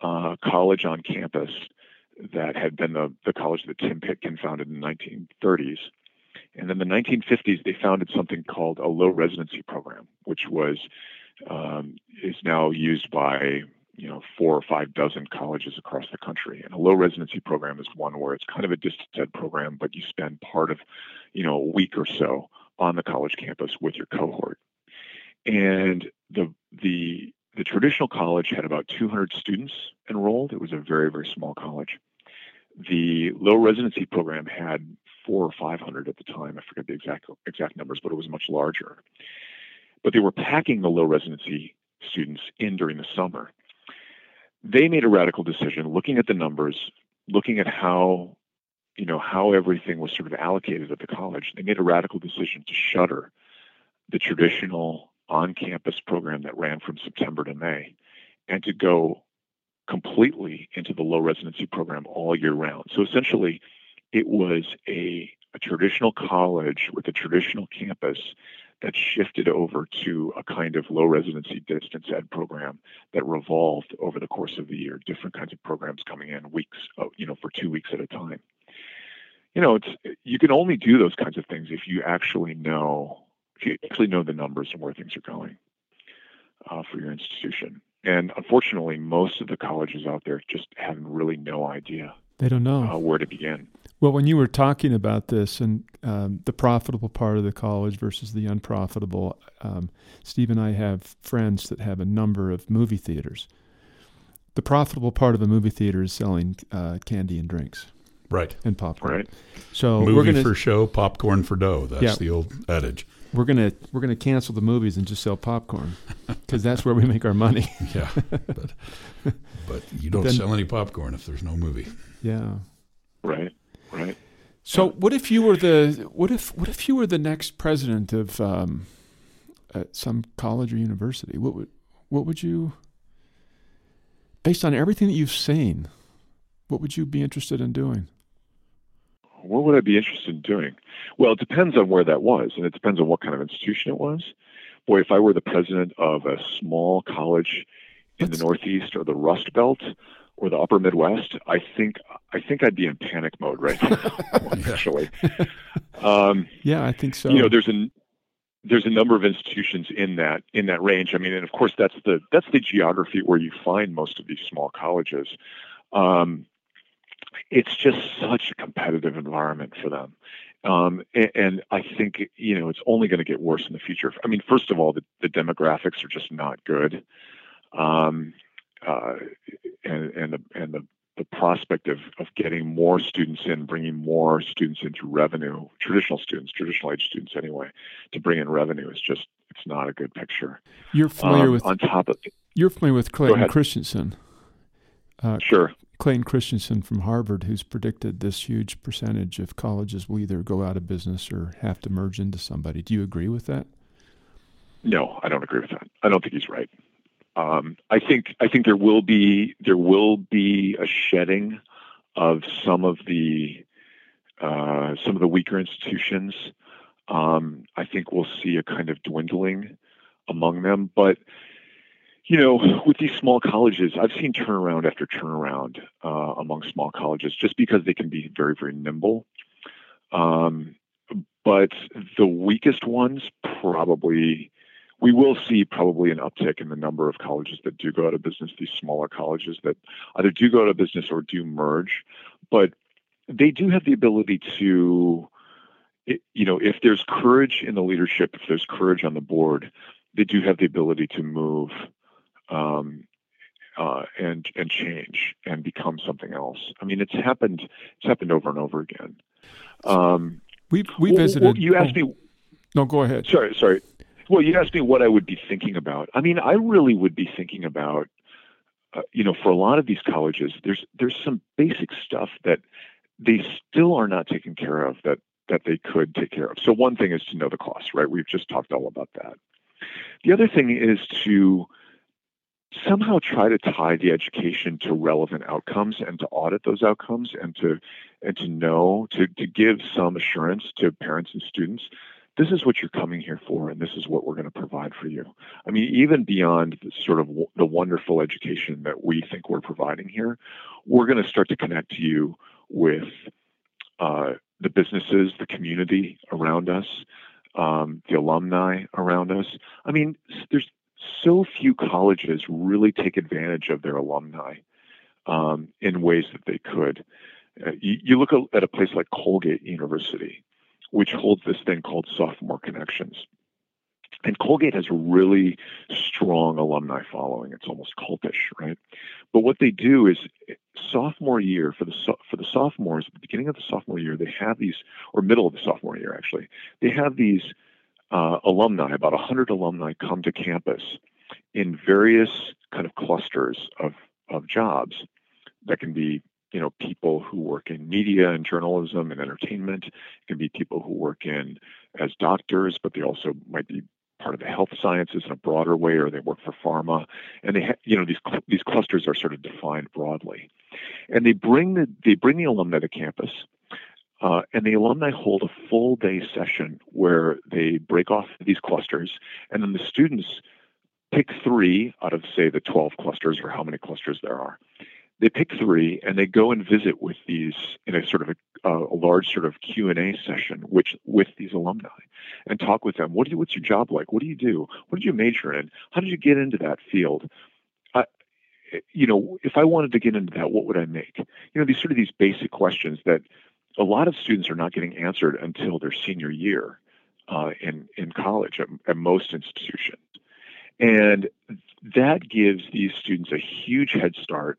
[0.00, 1.50] uh, college on campus
[2.32, 5.78] that had been the, the college that Tim Pitkin founded in the 1930s.
[6.54, 10.78] And in the 1950s, they founded something called a low residency program, which was
[11.50, 13.62] um, is now used by
[13.96, 16.62] you know four or five dozen colleges across the country.
[16.64, 19.76] And a low residency program is one where it's kind of a distance ed program,
[19.78, 20.78] but you spend part of
[21.34, 24.58] you know a week or so on the college campus with your cohort.
[25.46, 29.72] And the the the traditional college had about 200 students
[30.10, 30.52] enrolled.
[30.52, 31.98] It was a very very small college.
[32.90, 36.58] The low residency program had four or 500 at the time.
[36.58, 38.98] I forget the exact exact numbers, but it was much larger
[40.06, 43.50] but they were packing the low residency students in during the summer.
[44.62, 46.92] They made a radical decision looking at the numbers,
[47.28, 48.36] looking at how
[48.96, 51.52] you know how everything was sort of allocated at the college.
[51.56, 53.32] They made a radical decision to shutter
[54.08, 57.94] the traditional on-campus program that ran from September to May
[58.48, 59.22] and to go
[59.88, 62.84] completely into the low residency program all year round.
[62.94, 63.60] So essentially,
[64.12, 68.18] it was a, a traditional college with a traditional campus
[68.82, 72.78] that shifted over to a kind of low residency distance ed program
[73.14, 76.76] that revolved over the course of the year, different kinds of programs coming in weeks,
[76.98, 78.40] uh, you know, for two weeks at a time.
[79.56, 79.88] you know, it's
[80.22, 83.25] you can only do those kinds of things if you actually know
[83.64, 85.56] you actually know the numbers and where things are going
[86.70, 87.80] uh, for your institution.
[88.04, 92.14] And unfortunately, most of the colleges out there just have really no idea.
[92.38, 93.68] They don't know uh, where to begin.
[94.00, 97.96] Well, when you were talking about this and um, the profitable part of the college
[97.96, 99.88] versus the unprofitable, um,
[100.22, 103.48] Steve and I have friends that have a number of movie theaters.
[104.54, 107.86] The profitable part of a movie theater is selling uh, candy and drinks.
[108.30, 108.54] Right.
[108.64, 109.12] And popcorn.
[109.14, 109.28] Right.
[109.72, 111.86] So movie we're gonna, for show, popcorn for dough.
[111.86, 112.14] That's Yeah.
[112.16, 113.06] the old adage.
[113.32, 115.92] We're gonna we're gonna cancel the movies and just sell popcorn
[116.26, 117.70] because that's where we make our money.
[117.94, 118.72] Yeah, but
[119.68, 121.86] but you don't Then- sell any popcorn if there's no movie.
[122.22, 122.54] yeah.
[123.22, 123.52] Right.
[123.92, 124.16] Right.
[124.62, 128.12] So what if you were the what if what if you were the next president
[128.12, 128.86] of um,
[129.74, 131.38] at some college or university?
[131.38, 131.68] What would
[132.08, 132.72] what would you
[134.42, 135.88] based on everything that you've seen,
[136.68, 138.08] what would you be interested in doing?
[139.48, 140.74] What would I be interested in doing?
[141.18, 143.92] Well, it depends on where that was, and it depends on what kind of institution
[143.92, 144.32] it was.
[144.86, 147.66] Boy, if I were the president of a small college
[148.18, 149.80] in Let's- the Northeast or the Rust Belt
[150.36, 151.96] or the Upper Midwest, I think
[152.32, 153.98] I think I'd be in panic mode right now.
[154.72, 155.08] actually,
[156.02, 157.30] um, Yeah, I think so.
[157.30, 157.90] you know, there's a
[158.64, 161.14] there's a number of institutions in that in that range.
[161.14, 164.26] I mean, and of course, that's the that's the geography where you find most of
[164.26, 165.28] these small colleges.
[165.92, 166.46] Um,
[167.50, 170.14] it's just such a competitive environment for them.
[170.64, 173.78] Um, and, and I think you know it's only going to get worse in the
[173.78, 174.12] future.
[174.24, 177.04] I mean, first of all, the, the demographics are just not good,
[177.76, 178.32] um,
[178.86, 179.14] uh,
[179.84, 184.42] and and the and the the prospect of, of getting more students in, bringing more
[184.42, 187.70] students into revenue, traditional students, traditional age students anyway,
[188.12, 190.60] to bring in revenue is just it's not a good picture.
[190.92, 192.16] you're familiar Um, with on top of
[192.54, 193.48] you're familiar with Clayton.
[193.48, 194.14] Christensen.
[195.22, 200.42] Uh, sure, Clayton Christensen from Harvard, who's predicted this huge percentage of colleges will either
[200.42, 202.82] go out of business or have to merge into somebody.
[202.82, 203.66] Do you agree with that?
[204.82, 205.88] No, I don't agree with that.
[206.02, 206.70] I don't think he's right.
[207.34, 211.60] Um, I think I think there will be there will be a shedding
[212.14, 213.64] of some of the
[214.40, 216.34] uh, some of the weaker institutions.
[217.08, 219.76] Um, I think we'll see a kind of dwindling
[220.28, 221.18] among them, but
[222.26, 227.34] you know, with these small colleges, I've seen turnaround after turnaround uh, among small colleges
[227.34, 229.26] just because they can be very, very nimble.
[230.10, 230.74] Um,
[231.44, 231.70] but
[232.18, 233.22] the weakest ones
[233.60, 234.50] probably,
[235.00, 238.14] we will see probably an uptick in the number of colleges that do go out
[238.14, 239.76] of business, these smaller colleges that
[240.16, 242.02] either do go out of business or do merge.
[242.50, 242.72] But
[243.28, 245.28] they do have the ability to,
[246.06, 249.70] you know, if there's courage in the leadership, if there's courage on the board,
[250.16, 251.70] they do have the ability to move
[252.48, 253.04] um,
[253.76, 256.58] uh, and and change and become something else.
[256.80, 257.62] I mean, it's happened.
[257.62, 259.16] It's happened over and over again.
[259.84, 261.44] Um, We we visited.
[261.44, 262.14] well, you asked oh, me.
[262.74, 263.26] No, go ahead.
[263.26, 263.82] Sorry, sorry.
[264.28, 266.08] Well, you asked me what I would be thinking about.
[266.14, 268.08] I mean, I really would be thinking about.
[268.94, 272.60] Uh, you know, for a lot of these colleges, there's there's some basic stuff that
[273.18, 276.56] they still are not taking care of that that they could take care of.
[276.62, 278.08] So one thing is to know the cost, right?
[278.08, 279.34] We've just talked all about that.
[280.24, 281.66] The other thing is to
[282.86, 287.54] somehow try to tie the education to relevant outcomes and to audit those outcomes and
[287.56, 287.78] to
[288.22, 291.84] and to know to to give some assurance to parents and students
[292.36, 294.94] this is what you're coming here for and this is what we're going to provide
[294.94, 295.24] for you.
[295.66, 299.60] I mean even beyond the sort of w- the wonderful education that we think we're
[299.60, 300.38] providing here
[300.86, 302.36] we're going to start to connect you
[302.68, 303.08] with
[303.98, 306.86] uh, the businesses the community around us
[307.56, 309.46] um, the alumni around us.
[309.84, 310.16] I mean
[310.50, 310.70] there's
[311.22, 314.56] so few colleges really take advantage of their alumni
[315.26, 317.04] um, in ways that they could.
[317.64, 320.44] Uh, you, you look at a place like Colgate University,
[320.90, 323.26] which holds this thing called Sophomore Connections.
[324.24, 325.58] And Colgate has a really
[325.90, 327.52] strong alumni following.
[327.52, 328.78] It's almost cultish, right?
[329.32, 330.18] But what they do is
[330.90, 331.94] sophomore year for the
[332.28, 334.76] for the sophomores at the beginning of the sophomore year, they have these,
[335.12, 336.48] or middle of the sophomore year actually,
[336.80, 337.42] they have these
[338.10, 340.82] uh, alumni, about 100 alumni, come to campus
[341.54, 342.30] in various
[342.72, 343.92] kind of clusters of,
[344.30, 344.96] of jobs.
[345.66, 349.84] That can be you know people who work in media and journalism and entertainment.
[349.86, 349.92] It
[350.28, 351.58] can be people who work in
[351.98, 353.82] as doctors but they also might be
[354.18, 357.06] part of the health sciences in a broader way or they work for pharma.
[357.42, 360.50] And they ha- you know these cl- these clusters are sort of defined broadly.
[361.08, 363.30] And they bring the they bring the alumni to campus
[364.20, 369.18] uh, and the alumni hold a full day session where they break off these clusters,
[369.50, 370.40] and then the students
[371.12, 374.58] pick three out of, say, the 12 clusters or how many clusters there are.
[375.20, 377.54] they pick three and they go and visit with these
[377.86, 378.28] in a sort of
[378.64, 381.88] a, a large sort of Q and A session, which with these alumni,
[382.46, 383.12] and talk with them.
[383.12, 384.12] What do you, what's your job like?
[384.12, 384.66] What do you do?
[384.88, 385.70] What did you major in?
[385.90, 387.30] How did you get into that field?
[388.92, 391.14] You know, if I wanted to get into that, what would I make?
[391.18, 393.22] You know, these sort of these basic questions that
[393.78, 396.80] a lot of students are not getting answered until their senior year
[397.28, 400.02] uh, in in college at, at most institutions,
[400.78, 401.28] and
[401.94, 404.58] that gives these students a huge head start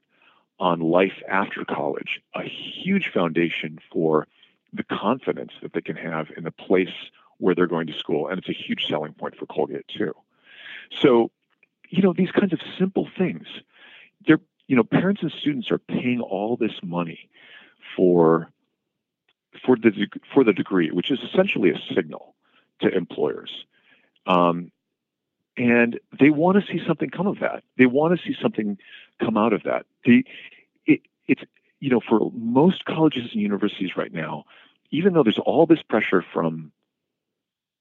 [0.60, 4.28] on life after college, a huge foundation for
[4.74, 6.94] the confidence that they can have in the place
[7.38, 8.28] where they're going to school.
[8.28, 10.14] And it's a huge selling point for Colgate, too.
[10.92, 11.32] So,
[11.90, 13.46] you know, these kinds of simple things,
[14.26, 17.30] they're, you know, parents and students are paying all this money
[17.96, 18.52] for
[19.66, 22.36] for the for the degree, which is essentially a signal
[22.82, 23.66] to employers.
[24.26, 24.72] Um,
[25.58, 27.64] and they want to see something come of that.
[27.78, 28.78] They want to see something
[29.20, 29.86] come out of that.
[30.06, 30.24] The
[30.86, 31.42] it, it's
[31.80, 34.46] you know for most colleges and universities right now,
[34.92, 36.72] even though there's all this pressure from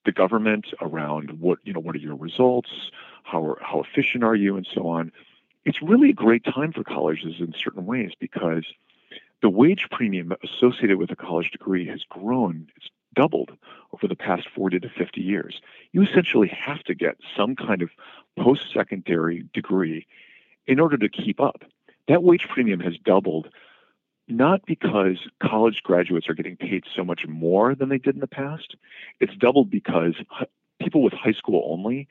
[0.05, 2.91] the government around what you know what are your results,
[3.23, 5.11] how how efficient are you, and so on.
[5.65, 8.65] It's really a great time for colleges in certain ways because
[9.41, 12.67] the wage premium associated with a college degree has grown.
[12.75, 13.51] It's doubled
[13.93, 15.61] over the past 40 to 50 years.
[15.91, 17.89] You essentially have to get some kind of
[18.37, 20.05] post secondary degree
[20.65, 21.63] in order to keep up.
[22.07, 23.49] That wage premium has doubled
[24.27, 28.27] not because college graduates are getting paid so much more than they did in the
[28.27, 28.75] past.
[29.19, 30.15] It's doubled because
[30.81, 32.07] people with high school only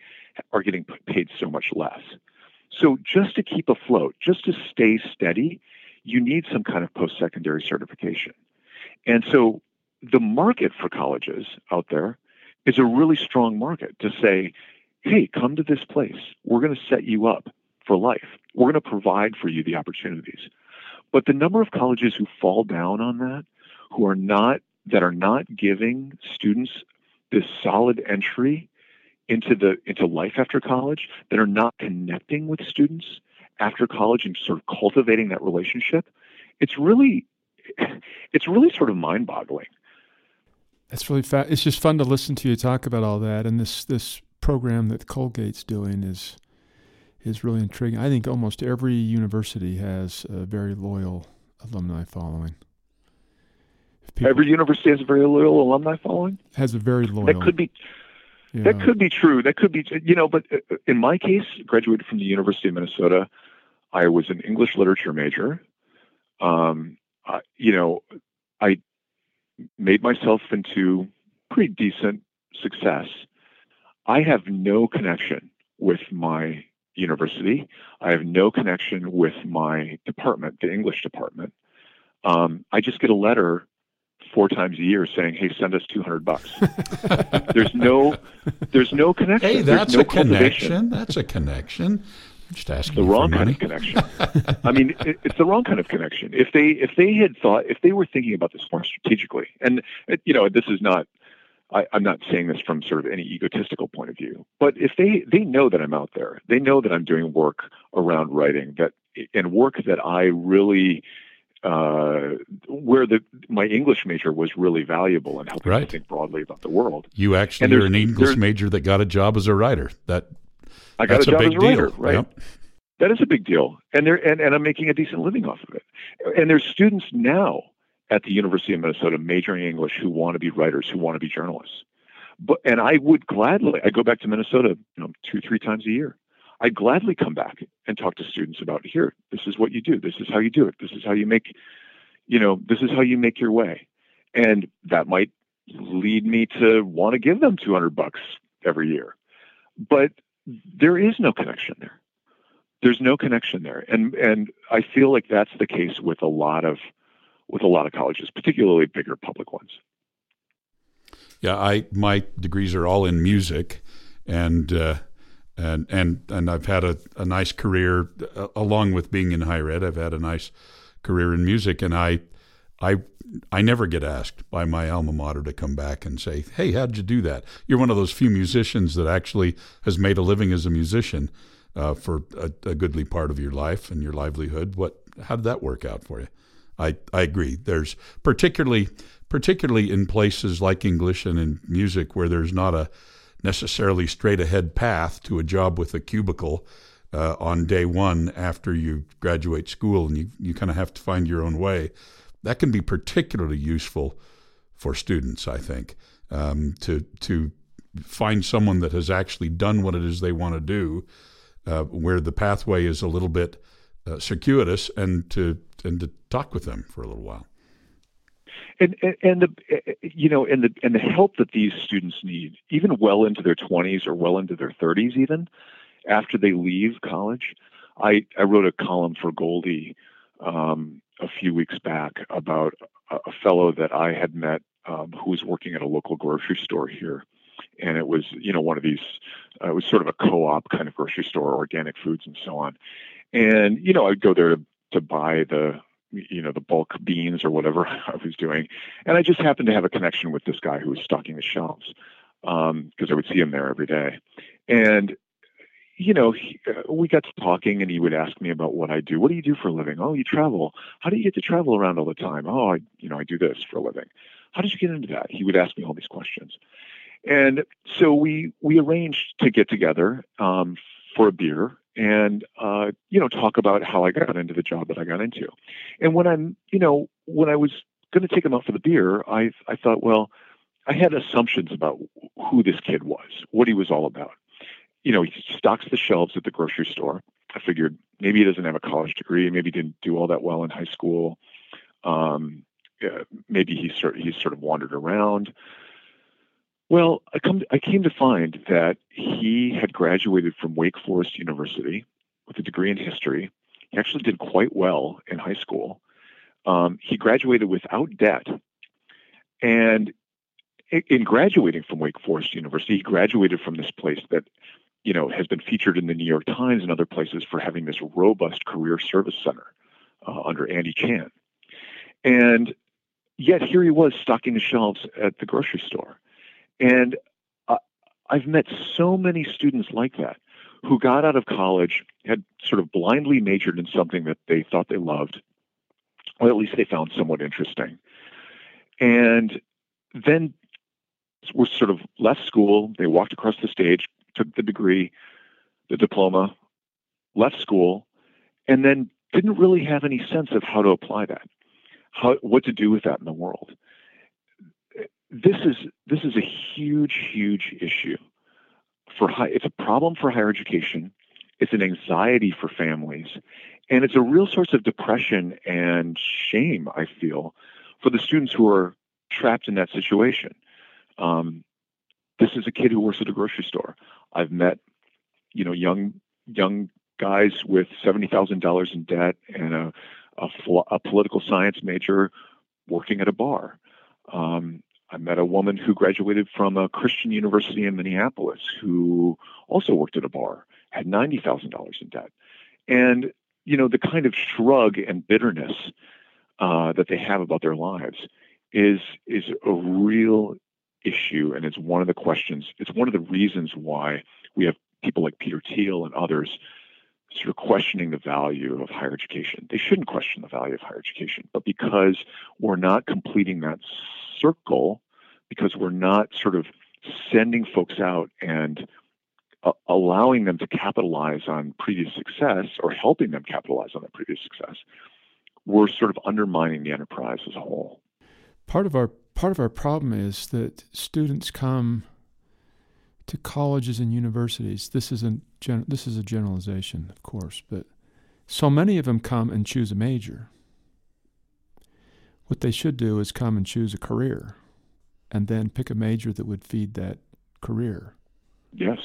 [0.52, 2.00] are getting paid so much less.
[2.70, 5.60] So just to keep afloat, just to stay steady,
[6.06, 8.32] you need some kind of post secondary certification.
[9.06, 9.60] And so
[10.02, 12.16] the market for colleges out there
[12.64, 14.52] is a really strong market to say,
[15.02, 16.16] hey, come to this place.
[16.44, 17.48] We're going to set you up
[17.86, 18.26] for life.
[18.54, 20.48] We're going to provide for you the opportunities.
[21.12, 23.44] But the number of colleges who fall down on that,
[23.90, 26.70] who are not that are not giving students
[27.32, 28.68] this solid entry
[29.28, 33.20] into the into life after college, that are not connecting with students
[33.58, 36.08] after college and sort of cultivating that relationship,
[36.60, 37.26] it's really
[38.32, 39.66] it's really sort of mind-boggling.
[40.88, 43.58] That's really fa- it's just fun to listen to you talk about all that and
[43.58, 46.36] this this program that Colgate's doing is
[47.24, 47.98] is really intriguing.
[47.98, 51.26] I think almost every university has a very loyal
[51.60, 52.54] alumni following.
[54.14, 56.38] People, every university has a very loyal alumni following.
[56.54, 57.26] Has a very loyal.
[57.26, 57.70] That could be.
[58.56, 58.72] Yeah.
[58.72, 59.42] That could be true.
[59.42, 62.74] That could be, you know, but uh, in my case, graduated from the University of
[62.74, 63.28] Minnesota.
[63.92, 65.60] I was an English literature major.
[66.40, 66.96] Um,
[67.28, 68.02] uh, you know,
[68.60, 68.78] I
[69.78, 71.06] made myself into
[71.50, 72.22] pretty decent
[72.62, 73.06] success.
[74.06, 76.64] I have no connection with my
[76.94, 77.68] university.
[78.00, 81.52] I have no connection with my department, the English department.
[82.24, 83.66] Um, I just get a letter
[84.35, 86.50] four times a year saying, "Hey, send us two hundred bucks."
[87.55, 88.16] there's no,
[88.70, 89.50] there's no connection.
[89.50, 90.90] Hey, that's no a connection.
[90.90, 92.05] That's a connection.
[92.48, 94.02] I'm just asking the wrong kind of connection.
[94.62, 96.33] I mean, it, it's the wrong kind of connection.
[96.33, 99.83] If they if they had thought if they were thinking about this more strategically, and
[100.24, 101.09] you know, this is not
[101.72, 104.92] I, am not saying this from sort of any egotistical point of view, but if
[104.96, 108.74] they they know that I'm out there, they know that I'm doing work around writing
[108.79, 108.92] that
[109.35, 111.02] and work that I really
[111.66, 112.37] uh,
[112.68, 115.81] where the my English major was really valuable and helping right.
[115.81, 117.09] me think broadly about the world.
[117.14, 119.90] You actually are an English major that got a job as a writer.
[120.07, 120.29] That
[120.98, 121.96] I got that's a job a big as a writer, deal.
[121.98, 122.14] right?
[122.14, 122.40] Yep.
[123.00, 125.59] That is a big deal, and there and, and I'm making a decent living off
[125.68, 125.83] of it.
[126.38, 127.62] And there's students now
[128.11, 131.16] at the University of Minnesota majoring in English who want to be writers, who want
[131.16, 131.83] to be journalists.
[132.38, 135.85] But and I would gladly I go back to Minnesota, you know, two three times
[135.85, 136.16] a year.
[136.60, 139.14] I'd gladly come back and talk to students about here.
[139.30, 140.00] This is what you do.
[140.00, 140.76] This is how you do it.
[140.80, 141.54] This is how you make,
[142.26, 143.86] you know, this is how you make your way.
[144.34, 145.30] And that might
[145.68, 148.20] lead me to want to give them 200 bucks
[148.64, 149.16] every year.
[149.76, 150.12] But
[150.46, 152.00] there is no connection there.
[152.82, 153.84] There's no connection there.
[153.88, 156.78] And and I feel like that's the case with a lot of
[157.48, 159.70] with a lot of colleges, particularly bigger public ones.
[161.40, 163.82] Yeah, I my degrees are all in music,
[164.26, 164.96] and uh,
[165.56, 169.70] and and and I've had a, a nice career uh, along with being in higher
[169.70, 169.82] ed.
[169.82, 170.50] I've had a nice
[171.02, 172.20] career in music, and I
[172.80, 172.96] I
[173.50, 176.86] I never get asked by my alma mater to come back and say, "Hey, how
[176.86, 180.22] did you do that?" You're one of those few musicians that actually has made a
[180.22, 181.30] living as a musician
[181.74, 184.76] uh, for a, a goodly part of your life and your livelihood.
[184.76, 185.02] What?
[185.22, 186.28] How did that work out for you?
[186.78, 187.56] I, I agree.
[187.56, 188.88] There's particularly
[189.28, 192.90] particularly in places like English and in music where there's not a
[193.42, 196.66] necessarily straight ahead path to a job with a cubicle.
[197.12, 201.03] uh, on day one after you graduate school and you, you kind of have to
[201.03, 201.90] find your own way.
[202.42, 204.18] That can be particularly useful
[204.75, 205.96] for students, I think,
[206.31, 207.51] um, to to
[208.03, 211.07] find someone that has actually done what it is they want to do,
[211.66, 213.62] uh, where the pathway is a little bit
[214.07, 217.46] uh, circuitous, and to and to talk with them for a little while.
[218.78, 222.98] And, and the you know and the and the help that these students need, even
[222.98, 225.48] well into their 20s or well into their 30s, even
[226.08, 227.54] after they leave college.
[227.98, 229.96] I I wrote a column for Goldie
[230.40, 232.74] um, a few weeks back about
[233.10, 236.58] a, a fellow that I had met um, who was working at a local grocery
[236.62, 237.24] store here,
[237.80, 239.00] and it was you know one of these
[239.64, 242.58] uh, it was sort of a co-op kind of grocery store, organic foods and so
[242.58, 242.76] on,
[243.32, 244.60] and you know I'd go there to
[244.92, 245.80] to buy the
[246.12, 248.68] you know the bulk beans or whatever I was doing,
[249.04, 251.42] and I just happened to have a connection with this guy who was stocking the
[251.42, 251.92] shelves
[252.42, 254.18] because um, I would see him there every day,
[254.68, 255.16] and
[255.96, 258.90] you know, he, uh, we got to talking and he would ask me about what
[258.90, 259.18] I do.
[259.18, 259.98] What do you do for a living?
[259.98, 260.74] Oh, you travel.
[261.00, 262.46] How do you get to travel around all the time?
[262.46, 264.04] Oh, I, you know, I do this for a living.
[264.52, 265.26] How did you get into that?
[265.30, 266.56] He would ask me all these questions.
[267.26, 267.64] And
[267.98, 270.76] so we, we arranged to get together um,
[271.16, 274.88] for a beer and, uh, you know, talk about how I got into the job
[274.88, 275.48] that I got into.
[276.00, 277.72] And when I'm, you know, when I was
[278.12, 280.30] going to take him out for the beer, I, I thought, well,
[280.87, 281.98] I had assumptions about
[282.50, 284.32] who this kid was, what he was all about
[285.06, 287.22] you know, he stocks the shelves at the grocery store.
[287.54, 290.42] I figured maybe he doesn't have a college degree, maybe he didn't do all that
[290.42, 291.38] well in high school.
[292.02, 292.64] Um,
[293.48, 295.54] maybe he sort he sort of wandered around.
[296.88, 302.05] Well, I come I came to find that he had graduated from Wake Forest University
[302.46, 303.51] with a degree in history.
[303.90, 306.01] He actually did quite well in high school.
[306.64, 308.46] Um, he graduated without debt,
[309.62, 310.12] and
[310.90, 314.44] in graduating from Wake Forest University, he graduated from this place that
[315.07, 317.85] you know, has been featured in the New York Times and other places for having
[317.85, 319.66] this robust career service center
[320.27, 321.31] uh, under Andy Chan.
[322.25, 322.75] And
[323.38, 326.18] yet here he was stocking the shelves at the grocery store.
[326.80, 327.16] And
[327.68, 327.78] uh,
[328.28, 330.36] I've met so many students like that
[330.82, 334.88] who got out of college, had sort of blindly majored in something that they thought
[334.88, 335.40] they loved,
[336.38, 337.98] or at least they found somewhat interesting.
[339.00, 339.60] And
[340.14, 340.54] then
[341.54, 345.12] were sort of left school, they walked across the stage, took the degree,
[345.88, 346.54] the diploma,
[347.34, 348.06] left school,
[348.66, 351.42] and then didn't really have any sense of how to apply that,
[352.10, 353.72] how what to do with that in the world.
[355.30, 358.16] This is this is a huge, huge issue
[359.18, 359.48] for high.
[359.48, 361.12] It's a problem for higher education.
[361.58, 363.26] It's an anxiety for families,
[363.90, 366.88] and it's a real source of depression and shame.
[366.94, 367.54] I feel
[368.02, 368.94] for the students who are
[369.30, 370.54] trapped in that situation.
[371.18, 371.64] Um,
[372.38, 373.96] this is a kid who works at a grocery store.
[374.32, 374.78] I've met,
[375.54, 379.92] you know, young young guys with seventy thousand dollars in debt and a,
[380.38, 380.48] a,
[380.90, 382.30] a, political science major
[382.88, 383.78] working at a bar.
[384.32, 384.82] Um,
[385.16, 390.18] I met a woman who graduated from a Christian university in Minneapolis who also worked
[390.18, 392.31] at a bar, had ninety thousand dollars in debt,
[392.87, 393.33] and
[393.64, 395.72] you know the kind of shrug and bitterness
[396.59, 398.18] uh, that they have about their lives
[398.74, 400.57] is is a real
[401.02, 402.66] issue, and it's one of the questions.
[402.79, 404.22] It's one of the reasons why
[404.55, 406.59] we have people like Peter Thiel and others
[407.35, 409.66] sort of questioning the value of higher education.
[409.70, 412.18] They shouldn't question the value of higher education, but because
[412.61, 413.79] we're not completing that
[414.38, 415.00] circle,
[415.48, 416.66] because we're not sort of
[417.32, 418.87] sending folks out and
[419.62, 424.38] uh, allowing them to capitalize on previous success or helping them capitalize on that previous
[424.42, 424.76] success,
[425.64, 428.00] we're sort of undermining the enterprise as a whole.
[428.66, 432.04] Part of our part of our problem is that students come
[433.26, 434.88] to colleges and universities.
[434.88, 437.87] This is a gen- this is a generalization, of course, but
[438.46, 440.48] so many of them come and choose a major.
[442.46, 444.54] What they should do is come and choose a career,
[445.30, 447.18] and then pick a major that would feed that
[447.60, 448.14] career.
[448.72, 448.98] Yes.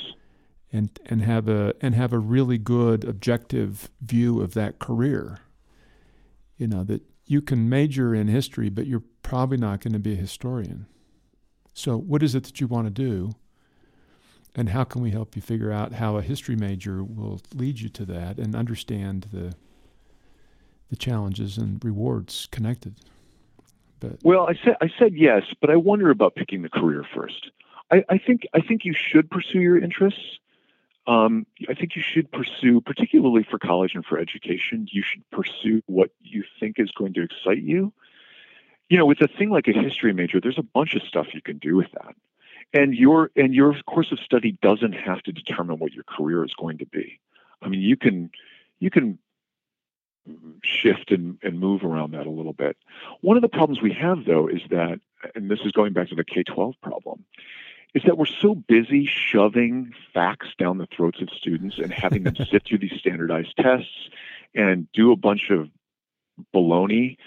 [0.72, 5.40] And and have a and have a really good objective view of that career.
[6.58, 10.14] You know that you can major in history, but you're probably not going to be
[10.14, 10.86] a historian.
[11.74, 13.32] So, what is it that you want to do?
[14.54, 17.88] And how can we help you figure out how a history major will lead you
[17.90, 19.56] to that and understand the
[20.90, 22.96] the challenges and rewards connected?
[24.02, 27.52] But well, I said I said yes, but I wonder about picking the career first.
[27.92, 30.40] I, I think I think you should pursue your interests.
[31.08, 35.82] Um, I think you should pursue, particularly for college and for education, you should pursue
[35.88, 37.92] what you think is going to excite you.
[38.90, 41.42] You know, with a thing like a history major, there's a bunch of stuff you
[41.42, 42.16] can do with that.
[42.74, 46.54] And your and your course of study doesn't have to determine what your career is
[46.54, 47.20] going to be.
[47.62, 48.32] I mean, you can
[48.80, 49.20] you can
[50.64, 52.78] shift and, and move around that a little bit.
[53.22, 55.00] One of the problems we have, though, is that,
[55.36, 57.26] and this is going back to the K 12 problem,
[57.94, 62.36] is that we're so busy shoving facts down the throats of students and having them
[62.52, 64.10] sit through these standardized tests
[64.56, 65.70] and do a bunch of
[66.54, 67.18] baloney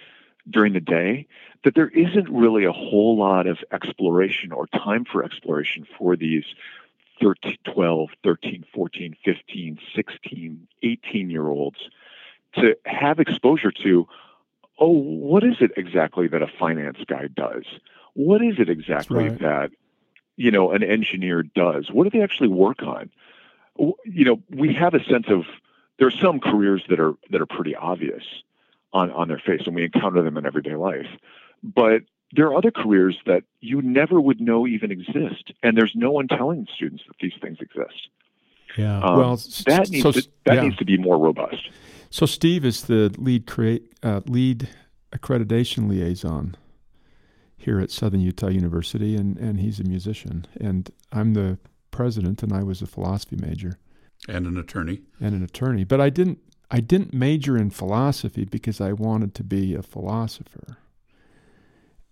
[0.49, 1.27] during the day
[1.65, 6.45] that there isn't really a whole lot of exploration or time for exploration for these
[7.23, 11.79] 13, 12, 13, 14, 15, 16, 18 year olds
[12.57, 14.07] to have exposure to
[14.79, 17.65] oh, what is it exactly that a finance guy does?
[18.15, 19.39] What is it exactly right.
[19.41, 19.71] that
[20.37, 21.91] you know an engineer does?
[21.91, 23.11] What do they actually work on?
[23.77, 25.45] You know, we have a sense of
[25.99, 28.23] there are some careers that are that are pretty obvious
[28.93, 31.09] on on their face, and we encounter them in everyday life.
[31.63, 32.03] But
[32.33, 36.29] there are other careers that you never would know even exist, and there's no one
[36.29, 38.09] telling students that these things exist.
[38.77, 39.37] Yeah, um, well,
[39.67, 40.63] that needs so, to, that yeah.
[40.63, 41.69] needs to be more robust.
[42.15, 44.69] So Steve is the lead create uh, lead
[45.11, 46.55] accreditation liaison
[47.57, 51.59] here at Southern Utah University, and and he's a musician, and I'm the
[51.91, 53.81] president, and I was a philosophy major,
[54.29, 55.83] and an attorney, and an attorney.
[55.83, 56.39] But I didn't
[56.71, 60.77] I didn't major in philosophy because I wanted to be a philosopher.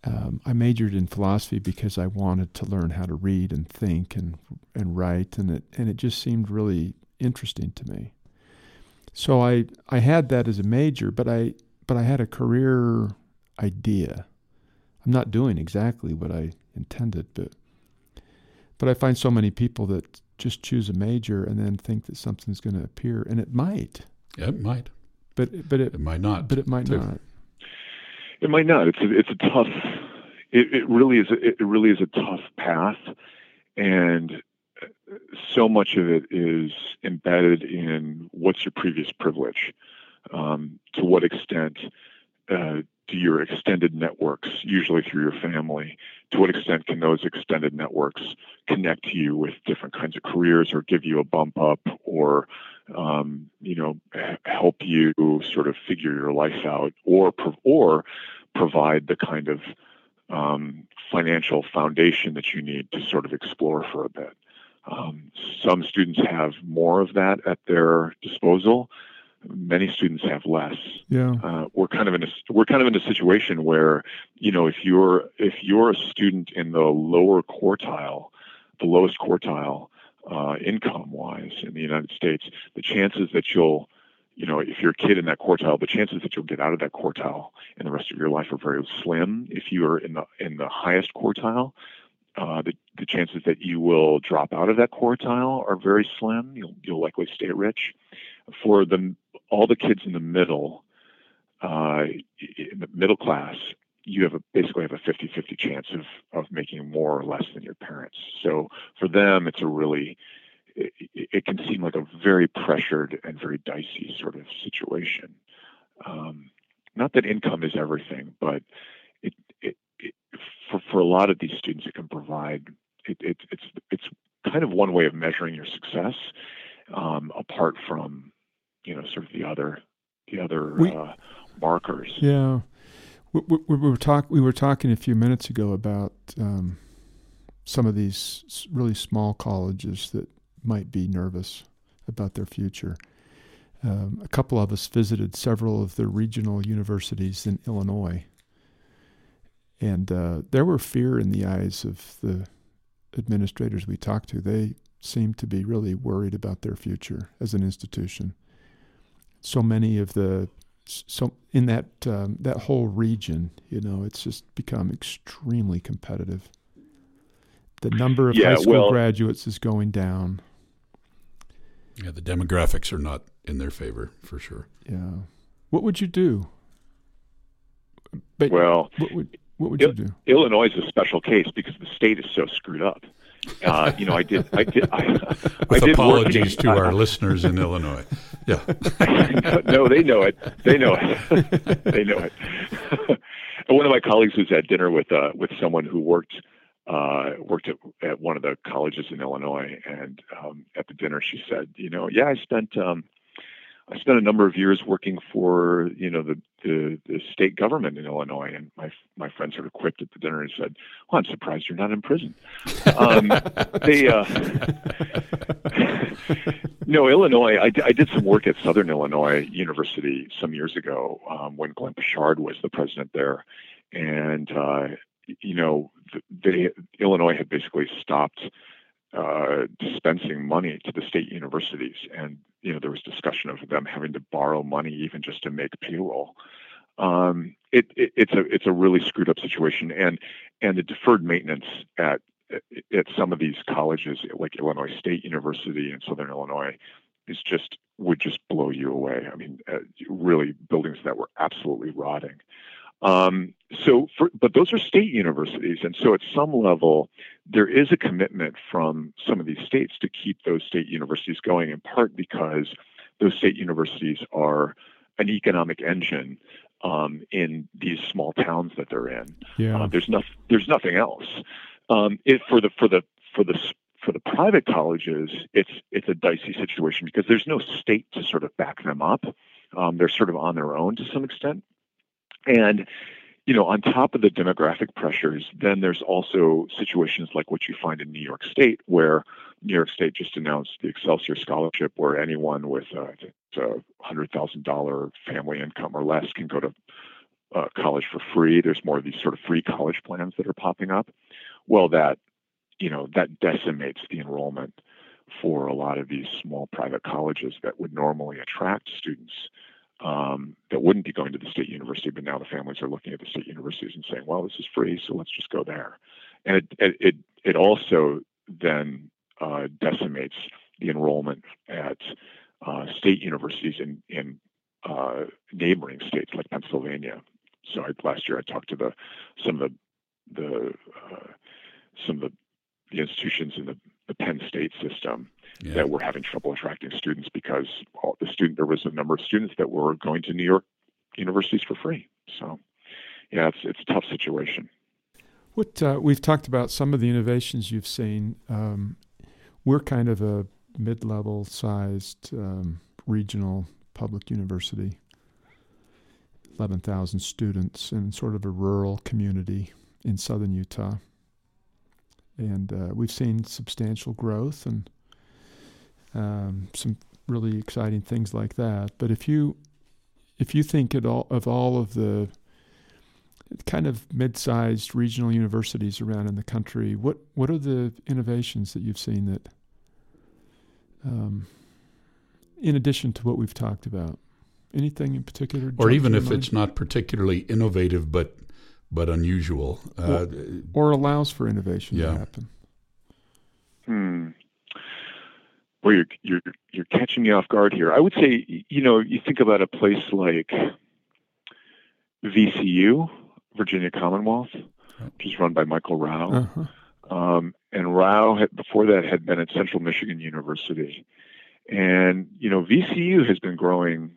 [0.03, 4.17] Um, I majored in philosophy because I wanted to learn how to read and think
[4.17, 4.37] and
[4.75, 8.15] and write, and it and it just seemed really interesting to me.
[9.13, 11.55] So I I had that as a major, but I
[11.87, 13.11] but I had a career
[13.63, 14.27] idea.
[15.05, 17.53] I'm not doing exactly what I intended, but
[18.79, 22.17] but I find so many people that just choose a major and then think that
[22.17, 24.07] something's going to appear, and it might.
[24.37, 24.89] Yeah, it might.
[25.35, 26.49] But but it, it might not.
[26.49, 26.99] But it might too.
[26.99, 27.21] not.
[28.41, 28.89] It might not.
[28.89, 29.69] It's a, it's a tough.
[30.51, 31.27] It, it really is.
[31.31, 32.97] A, it really is a tough path,
[33.77, 34.33] and
[35.55, 39.73] so much of it is embedded in what's your previous privilege.
[40.33, 41.79] Um, to what extent
[42.49, 45.99] uh, do your extended networks, usually through your family,
[46.31, 48.23] to what extent can those extended networks
[48.69, 52.49] connect you with different kinds of careers or give you a bump up or
[52.97, 53.97] um, you know
[54.47, 55.13] help you
[55.53, 57.33] sort of figure your life out or
[57.65, 58.05] or
[58.55, 59.61] provide the kind of
[60.31, 64.37] um, financial foundation that you need to sort of explore for a bit.
[64.85, 65.31] Um,
[65.65, 68.91] some students have more of that at their disposal.
[69.45, 70.77] Many students have less.
[71.09, 74.03] Yeah, uh, we're kind of in a we're kind of in a situation where
[74.37, 78.29] you know if you're if you're a student in the lower quartile,
[78.81, 79.89] the lowest quartile
[80.31, 82.45] uh, income wise in the United States,
[82.77, 83.89] the chances that you'll
[84.35, 86.73] you know, if you're a kid in that quartile, the chances that you'll get out
[86.73, 89.47] of that quartile in the rest of your life are very slim.
[89.51, 91.73] If you are in the in the highest quartile,
[92.37, 96.53] uh, the, the chances that you will drop out of that quartile are very slim.
[96.57, 97.95] You'll, you'll likely stay rich.
[98.63, 99.15] For the,
[99.51, 100.85] all the kids in the middle,
[101.61, 102.05] uh,
[102.57, 103.57] in the middle class,
[104.05, 106.01] you have a, basically have a 50-50 chance of,
[106.33, 108.17] of making more or less than your parents.
[108.43, 108.69] So
[108.99, 110.17] for them, it's a really,
[110.75, 115.35] it, it can seem like a very pressured and very dicey sort of situation.
[116.05, 116.51] Um,
[116.97, 118.63] not that income is everything, but
[119.23, 119.77] it, it,
[120.73, 122.67] for, for a lot of these students, it can provide
[123.07, 124.05] it, it, it's it's
[124.51, 126.15] kind of one way of measuring your success,
[126.95, 128.33] um, apart from
[128.85, 129.79] you know sort of the other
[130.31, 131.13] the other we, uh,
[131.61, 132.11] markers.
[132.21, 132.61] Yeah,
[133.33, 136.79] we, we, we were talk we were talking a few minutes ago about um,
[137.65, 140.29] some of these really small colleges that
[140.65, 141.65] might be nervous
[142.09, 142.97] about their future.
[143.85, 148.25] Um, a couple of us visited several of the regional universities in Illinois
[149.83, 152.47] and uh, there were fear in the eyes of the
[153.19, 154.41] administrators we talked to.
[154.41, 158.35] They seemed to be really worried about their future as an institution.
[159.41, 160.49] So many of the
[160.85, 166.49] so in that um, that whole region, you know, it's just become extremely competitive.
[167.81, 170.41] The number of yeah, high school well, graduates is going down.
[172.03, 174.69] Yeah, the demographics are not in their favor for sure.
[174.89, 175.25] Yeah.
[175.71, 176.49] What would you do?
[178.39, 180.07] But well, what would what would you do?
[180.27, 183.05] Illinois is a special case because the state is so screwed up.
[183.65, 184.49] Uh, you know, I did.
[184.53, 184.89] I did.
[184.93, 185.07] I,
[185.71, 188.05] With I did apologies to our listeners in Illinois.
[188.47, 188.61] Yeah.
[189.67, 190.37] no, they know it.
[190.65, 191.85] They know it.
[191.85, 192.33] they know it.
[193.69, 196.35] One of my colleagues was at dinner with uh, with someone who worked
[196.89, 201.21] uh, worked at, at one of the colleges in Illinois, and um, at the dinner
[201.23, 203.05] she said, "You know, yeah, I spent." Um,
[203.91, 207.99] I spent a number of years working for you know the, the, the state government
[207.99, 210.77] in Illinois, and my my friend sort of quipped at the dinner and said,
[211.11, 212.35] "Well, I'm surprised you're not in prison."
[212.97, 213.29] Um,
[213.85, 214.25] they, uh,
[216.87, 217.57] no, Illinois.
[217.57, 221.95] I, I, did some work at Southern Illinois University some years ago um, when Glenn
[221.95, 223.45] Poshard was the president there,
[223.93, 224.89] and uh,
[225.41, 225.91] you know,
[226.31, 226.71] they
[227.01, 228.41] Illinois had basically stopped
[229.13, 233.85] uh, dispensing money to the state universities, and you know there was discussion of them
[233.85, 236.35] having to borrow money even just to make payroll.
[236.99, 240.19] Um, it, it, it's a it's a really screwed up situation, and
[240.61, 241.65] and the deferred maintenance
[241.99, 242.21] at
[242.93, 246.77] at some of these colleges, like Illinois State University in Southern Illinois,
[247.29, 249.27] is just would just blow you away.
[249.31, 252.41] I mean, uh, really buildings that were absolutely rotting.
[253.03, 257.09] Um, so, for, but those are state universities, and so at some level,
[257.47, 261.71] there is a commitment from some of these states to keep those state universities going.
[261.71, 262.69] In part because
[263.21, 264.77] those state universities are
[265.19, 266.39] an economic engine
[266.85, 269.35] um, in these small towns that they're in.
[269.57, 269.81] Yeah.
[269.81, 270.35] Uh, there's nothing.
[270.49, 271.27] There's nothing else.
[271.89, 273.03] Um, it, for the for the
[273.35, 273.59] for the
[274.05, 278.45] for the private colleges, it's it's a dicey situation because there's no state to sort
[278.45, 279.25] of back them up.
[279.77, 281.65] Um, they're sort of on their own to some extent,
[282.47, 282.87] and
[283.47, 287.75] you know, on top of the demographic pressures, then there's also situations like what you
[287.81, 289.25] find in New York State, where
[289.63, 293.09] New York State just announced the Excelsior Scholarship, where anyone with uh,
[293.57, 296.75] a hundred thousand dollar family income or less can go to
[297.55, 298.61] uh, college for free.
[298.61, 301.09] There's more of these sort of free college plans that are popping up.
[301.67, 302.19] Well, that
[302.79, 304.81] you know that decimates the enrollment
[305.41, 309.33] for a lot of these small private colleges that would normally attract students
[310.03, 313.13] um, that wouldn't be going to the state university, but now the families are looking
[313.13, 315.99] at the state universities and saying, "Well, this is free, so let's just go there."
[316.45, 320.35] And it it it also then uh, decimates
[320.81, 321.99] the enrollment at
[322.67, 324.39] uh, state universities in in
[324.85, 327.23] uh, neighboring states like Pennsylvania.
[327.73, 328.93] So I, last year I talked to the
[329.45, 329.77] some of the
[330.35, 330.75] the
[331.11, 331.27] uh,
[332.07, 332.33] some of the,
[332.91, 333.77] the institutions in the,
[334.09, 335.29] the Penn State system
[335.63, 335.75] yeah.
[335.75, 339.21] that were having trouble attracting students because all the student there was a number of
[339.21, 340.65] students that were going to New York
[341.17, 342.09] universities for free.
[342.39, 342.59] So
[343.31, 344.69] yeah, it's it's a tough situation.
[345.55, 348.37] What uh, we've talked about some of the innovations you've seen.
[348.49, 348.97] Um,
[349.65, 350.47] we're kind of a
[350.77, 354.99] mid-level sized um, regional public university,
[356.59, 359.73] eleven thousand students in sort of a rural community
[360.05, 360.95] in southern Utah,
[362.39, 364.89] and uh, we've seen substantial growth and
[366.15, 368.93] um, some really exciting things like that.
[368.99, 369.57] But if you
[370.39, 372.29] if you think at all of all of the
[373.67, 378.83] kind of mid-sized regional universities around in the country, what what are the innovations that
[378.83, 379.49] you've seen that,
[381.05, 381.47] um,
[382.61, 384.19] in addition to what we've talked about,
[384.75, 386.37] anything in particular, or even if mind?
[386.37, 388.37] it's not particularly innovative, but
[388.93, 390.27] but unusual, uh,
[390.75, 392.07] or, or, allows for innovation yeah.
[392.07, 392.49] to happen.
[393.87, 394.29] Hmm
[395.83, 396.41] well, you're you're
[396.73, 397.93] you're catching me off guard here.
[397.93, 400.53] I would say, you know, you think about a place like
[402.25, 403.11] VCU,
[403.57, 407.15] Virginia Commonwealth, which is run by Michael Rao, uh-huh.
[407.15, 411.05] um, and Rao had, before that had been at Central Michigan University,
[411.69, 414.13] and you know, VCU has been growing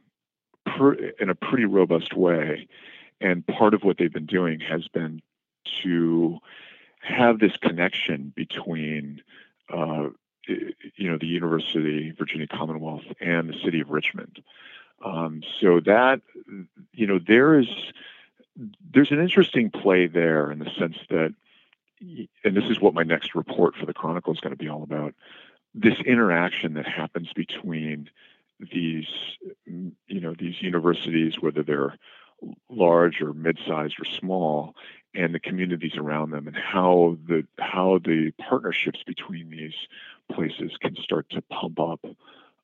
[0.65, 2.67] per, in a pretty robust way,
[3.21, 5.21] and part of what they've been doing has been
[5.83, 6.39] to
[7.01, 9.21] have this connection between
[9.71, 10.09] uh,
[10.47, 14.41] you know, the University, Virginia Commonwealth, and the city of Richmond.
[15.03, 16.21] Um, so that,
[16.93, 17.67] you know, there is
[18.93, 21.33] there's an interesting play there in the sense that,
[21.99, 24.83] and this is what my next report for the Chronicle is going to be all
[24.83, 25.13] about.
[25.73, 28.09] This interaction that happens between
[28.71, 29.07] these,
[29.65, 31.97] you know, these universities, whether they're
[32.69, 34.75] large or mid-sized or small,
[35.13, 39.75] and the communities around them, and how the how the partnerships between these
[40.31, 42.05] places can start to pump up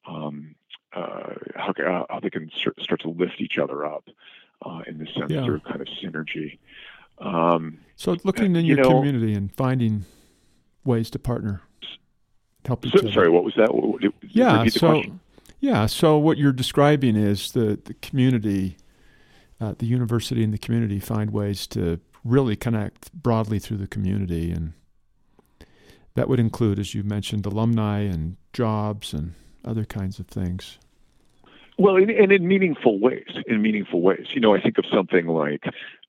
[0.08, 0.56] um,
[0.94, 4.10] uh, how, uh, how, they can start to lift each other up
[4.66, 5.48] uh, in the sense yeah.
[5.48, 6.60] of kind of synergy.
[7.20, 10.06] Um, so looking in you your know, community and finding
[10.84, 11.62] ways to partner,
[12.66, 13.12] help each so, other.
[13.12, 13.70] Sorry, what was that?
[14.30, 15.02] yeah, so
[15.60, 18.78] yeah, so what you're describing is the the community,
[19.62, 24.52] uh, the university and the community find ways to really connect broadly through the community
[24.52, 24.74] and
[26.16, 29.34] that would include, as you mentioned, alumni and jobs and
[29.64, 30.78] other kinds of things.
[31.78, 33.30] Well, and in, in, meaningful ways.
[33.48, 35.66] In meaningful ways, you know, I think of something like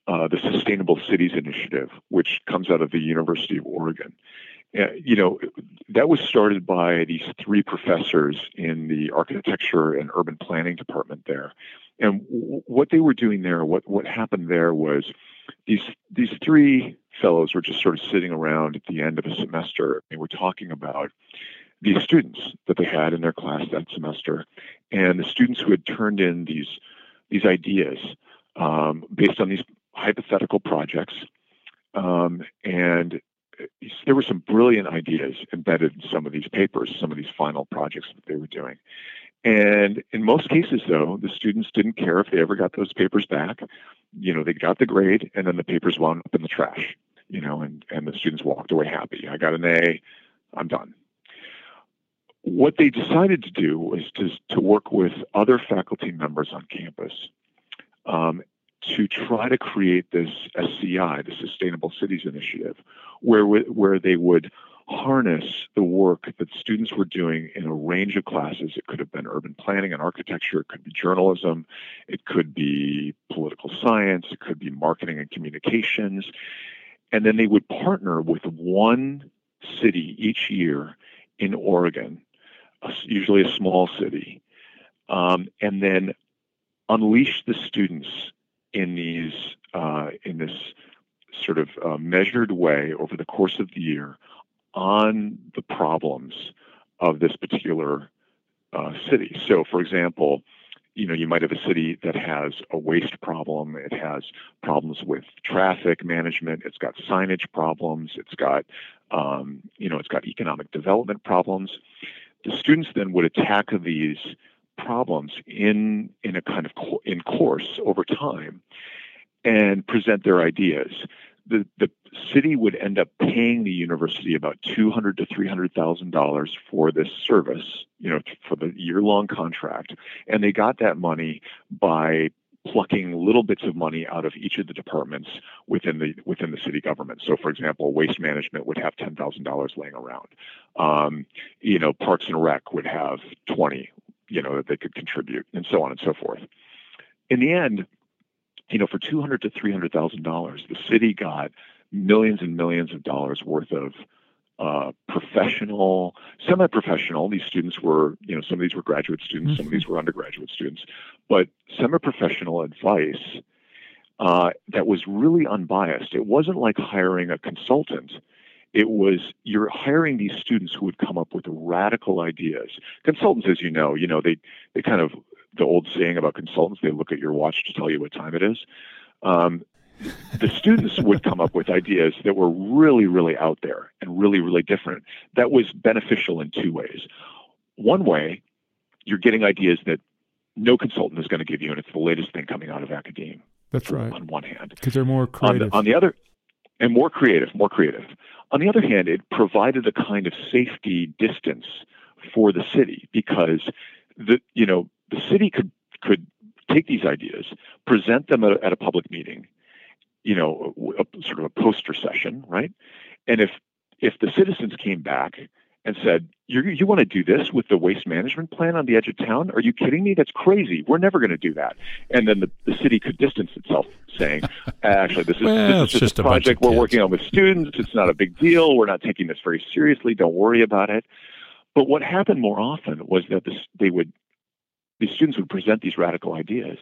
[0.08, 4.12] uh, the Sustainable Cities Initiative, which comes out of the University of Oregon.
[4.76, 5.38] Uh, you know,
[5.90, 11.52] that was started by these three professors in the architecture and urban planning department there.
[12.02, 15.10] And what they were doing there, what what happened there was
[15.66, 15.80] these
[16.10, 20.02] these three fellows were just sort of sitting around at the end of a semester
[20.10, 21.12] and we're talking about
[21.80, 24.46] these students that they had in their class that semester,
[24.90, 26.68] and the students who had turned in these
[27.30, 27.98] these ideas
[28.56, 29.62] um, based on these
[29.94, 31.14] hypothetical projects,
[31.94, 33.20] um, and
[34.04, 37.64] there were some brilliant ideas embedded in some of these papers, some of these final
[37.66, 38.78] projects that they were doing.
[39.44, 43.26] And in most cases, though, the students didn't care if they ever got those papers
[43.26, 43.60] back.
[44.18, 46.96] You know, they got the grade, and then the papers wound up in the trash.
[47.28, 49.26] You know, and and the students walked away happy.
[49.28, 50.00] I got an A.
[50.54, 50.94] I'm done.
[52.42, 57.12] What they decided to do was to to work with other faculty members on campus
[58.06, 58.42] um,
[58.96, 62.76] to try to create this SCI, the Sustainable Cities Initiative,
[63.20, 64.52] where where they would
[64.92, 68.72] harness the work that students were doing in a range of classes.
[68.76, 71.66] It could have been urban planning and architecture, it could be journalism,
[72.08, 76.26] it could be political science, it could be marketing and communications.
[77.10, 79.30] And then they would partner with one
[79.80, 80.96] city each year
[81.38, 82.22] in Oregon,
[83.04, 84.42] usually a small city,
[85.08, 86.14] um, and then
[86.88, 88.08] unleash the students
[88.72, 89.32] in these
[89.74, 90.52] uh, in this
[91.44, 94.16] sort of uh, measured way over the course of the year
[94.74, 96.34] on the problems
[97.00, 98.10] of this particular
[98.72, 99.38] uh, city.
[99.46, 100.42] So, for example,
[100.94, 103.76] you know, you might have a city that has a waste problem.
[103.76, 104.24] It has
[104.62, 106.62] problems with traffic management.
[106.64, 108.12] It's got signage problems.
[108.16, 108.66] It's got,
[109.10, 111.70] um, you know, it's got economic development problems.
[112.44, 114.18] The students then would attack these
[114.76, 118.62] problems in in a kind of co- in course over time
[119.44, 120.92] and present their ideas
[121.46, 121.90] the, the
[122.32, 126.56] city would end up paying the university about two hundred to three hundred thousand dollars
[126.70, 129.94] for this service, you know, for the year-long contract,
[130.26, 132.30] and they got that money by
[132.64, 135.28] plucking little bits of money out of each of the departments
[135.66, 137.20] within the within the city government.
[137.26, 140.28] So, for example, waste management would have ten thousand dollars laying around.
[140.76, 141.26] Um,
[141.60, 143.90] you know, Parks and Rec would have twenty,
[144.28, 146.40] you know, that they could contribute, and so on and so forth.
[147.30, 147.86] In the end,
[148.72, 151.52] you know, for two hundred to three hundred thousand dollars, the city got
[151.92, 153.92] millions and millions of dollars worth of
[154.58, 156.14] uh, professional,
[156.48, 157.28] semi-professional.
[157.28, 159.92] These students were, you know, some of these were graduate students, some of these mm-hmm.
[159.92, 160.84] were undergraduate students,
[161.28, 161.48] but
[161.78, 163.40] semi-professional advice
[164.20, 166.14] uh, that was really unbiased.
[166.14, 168.12] It wasn't like hiring a consultant.
[168.72, 172.70] It was you're hiring these students who would come up with radical ideas.
[173.04, 174.36] Consultants, as you know, you know they
[174.74, 175.12] they kind of
[175.54, 178.34] the old saying about consultants, they look at your watch to tell you what time
[178.34, 178.64] it is.
[179.22, 179.64] Um,
[180.40, 184.40] the students would come up with ideas that were really, really out there and really,
[184.40, 185.04] really different.
[185.36, 187.02] That was beneficial in two ways.
[187.76, 188.42] One way,
[189.04, 190.00] you're getting ideas that
[190.56, 192.90] no consultant is going to give you, and it's the latest thing coming out of
[192.90, 193.38] academia.
[193.70, 194.12] That's right.
[194.12, 195.62] On one hand, because they're more creative.
[195.62, 196.14] On the, on the other,
[196.82, 198.04] and more creative, more creative.
[198.50, 201.64] On the other hand, it provided a kind of safety distance
[202.34, 203.70] for the city because
[204.18, 205.70] the you know the city could
[206.02, 206.26] could
[206.70, 207.46] take these ideas,
[207.86, 209.46] present them at, at a public meeting,
[210.24, 212.72] you know, a, sort of a poster session, right?
[213.26, 213.50] And if
[214.00, 215.38] if the citizens came back
[215.84, 218.96] and said, you you want to do this with the waste management plan on the
[218.96, 219.50] edge of town?
[219.50, 220.14] Are you kidding me?
[220.14, 220.84] That's crazy.
[220.86, 221.76] We're never going to do that.
[222.10, 224.42] And then the, the city could distance itself, saying,
[224.82, 227.78] actually, this is, well, this is just, just a project we're working on with students.
[227.78, 228.76] It's not a big deal.
[228.76, 230.14] We're not taking this very seriously.
[230.14, 231.04] Don't worry about it.
[231.74, 234.12] But what happened more often was that this, they would
[235.00, 236.78] these students would present these radical ideas,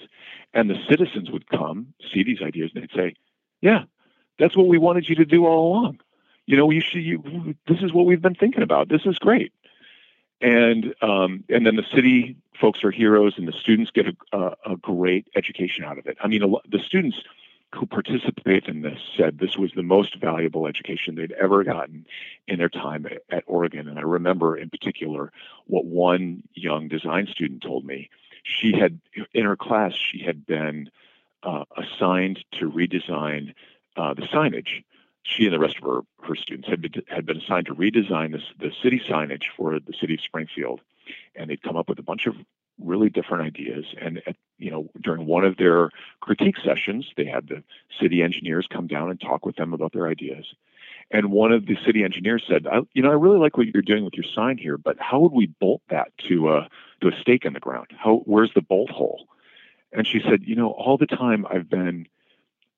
[0.53, 3.15] and the citizens would come, see these ideas, and they'd say,
[3.63, 3.85] "Yeah,
[4.39, 6.01] that's what we wanted you to do all along.
[6.51, 7.05] You know, you should.
[7.05, 8.89] You, this is what we've been thinking about.
[8.89, 9.53] This is great."
[10.41, 14.73] And um, and then the city folks are heroes, and the students get a, a,
[14.73, 16.19] a great education out of it.
[16.21, 17.19] I mean, a, the students
[17.73, 22.05] who participate in this said this was the most valuable education they'd ever gotten
[22.49, 23.87] in their time at, at, Oregon.
[23.87, 25.33] And I remember in particular
[25.67, 28.11] what one young design student told me.
[28.43, 28.99] She had,
[29.33, 30.91] in her class, she had been
[31.45, 33.55] uh, assigned to redesign
[33.97, 34.83] uh, the signage.
[35.23, 38.33] She and the rest of her, her students had been, had been assigned to redesign
[38.33, 40.81] this, the city signage for the city of Springfield.
[41.35, 42.35] And they'd come up with a bunch of
[42.83, 43.85] really different ideas.
[44.01, 45.91] And at, you know, during one of their
[46.21, 47.63] critique sessions, they had the
[48.01, 50.55] city engineers come down and talk with them about their ideas.
[51.11, 54.05] And one of the city engineers said, "You know, I really like what you're doing
[54.05, 56.69] with your sign here, but how would we bolt that to a
[57.01, 57.89] to a stake in the ground?
[57.97, 59.27] How where's the bolt hole?"
[59.93, 62.07] And she said, "You know, all the time I've been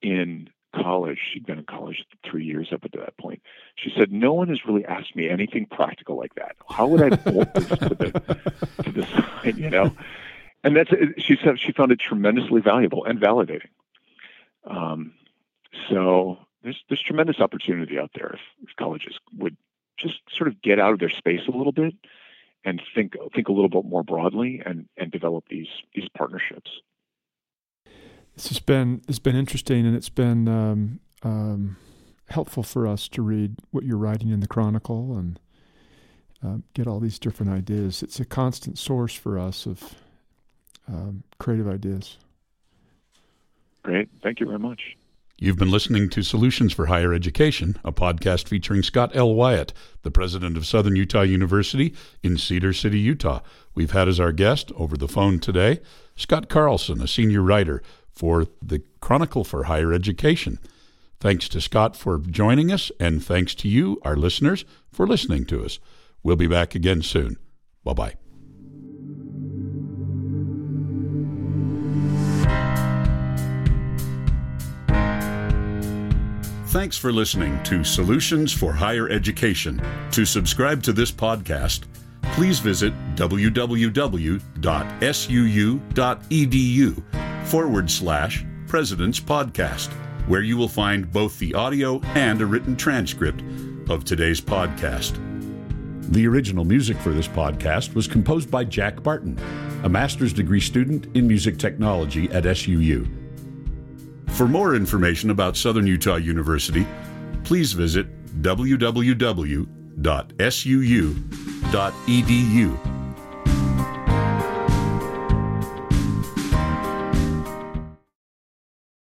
[0.01, 1.19] in college.
[1.33, 3.43] She'd been in college three years up to that point.
[3.77, 6.57] She said, "No one has really asked me anything practical like that.
[6.69, 8.53] How would I bolt this to the
[8.85, 9.57] to the side?
[9.57, 9.95] You know?"
[10.65, 13.71] And that's she said she found it tremendously valuable and validating.
[14.65, 15.15] Um,
[15.89, 19.57] so there's there's tremendous opportunity out there if, if colleges would
[19.97, 21.95] just sort of get out of their space a little bit
[22.65, 26.71] and think think a little bit more broadly and and develop these these partnerships.
[28.35, 31.77] This has been it's been interesting and it's been um, um,
[32.29, 35.39] helpful for us to read what you're writing in the Chronicle and
[36.45, 38.03] uh, get all these different ideas.
[38.03, 39.95] It's a constant source for us of
[40.89, 42.19] um, creative ideas.
[43.83, 44.97] Great, thank you very much.
[45.39, 49.35] You've been listening to Solutions for Higher Education, a podcast featuring Scott L.
[49.35, 49.73] Wyatt,
[50.03, 53.41] the president of Southern Utah University in Cedar City, Utah.
[53.75, 55.81] We've had as our guest over the phone today
[56.15, 60.59] Scott Carlson, a senior writer for the Chronicle for Higher Education.
[61.21, 65.65] Thanks to Scott for joining us, and thanks to you, our listeners, for listening to
[65.65, 65.79] us.
[66.23, 67.37] We'll be back again soon.
[67.85, 68.15] Bye bye.
[76.73, 79.83] Thanks for listening to Solutions for Higher Education.
[80.13, 81.83] To subscribe to this podcast,
[82.33, 84.43] please visit www.suu.edu
[87.45, 89.93] forward slash President's Podcast,
[90.27, 93.43] where you will find both the audio and a written transcript
[93.91, 95.19] of today's podcast.
[96.13, 99.39] The original music for this podcast was composed by Jack Barton,
[99.85, 103.09] a master's degree student in music technology at SUU.
[104.31, 106.87] For more information about Southern Utah University,
[107.45, 108.07] please visit
[108.43, 109.73] www.suu.edu.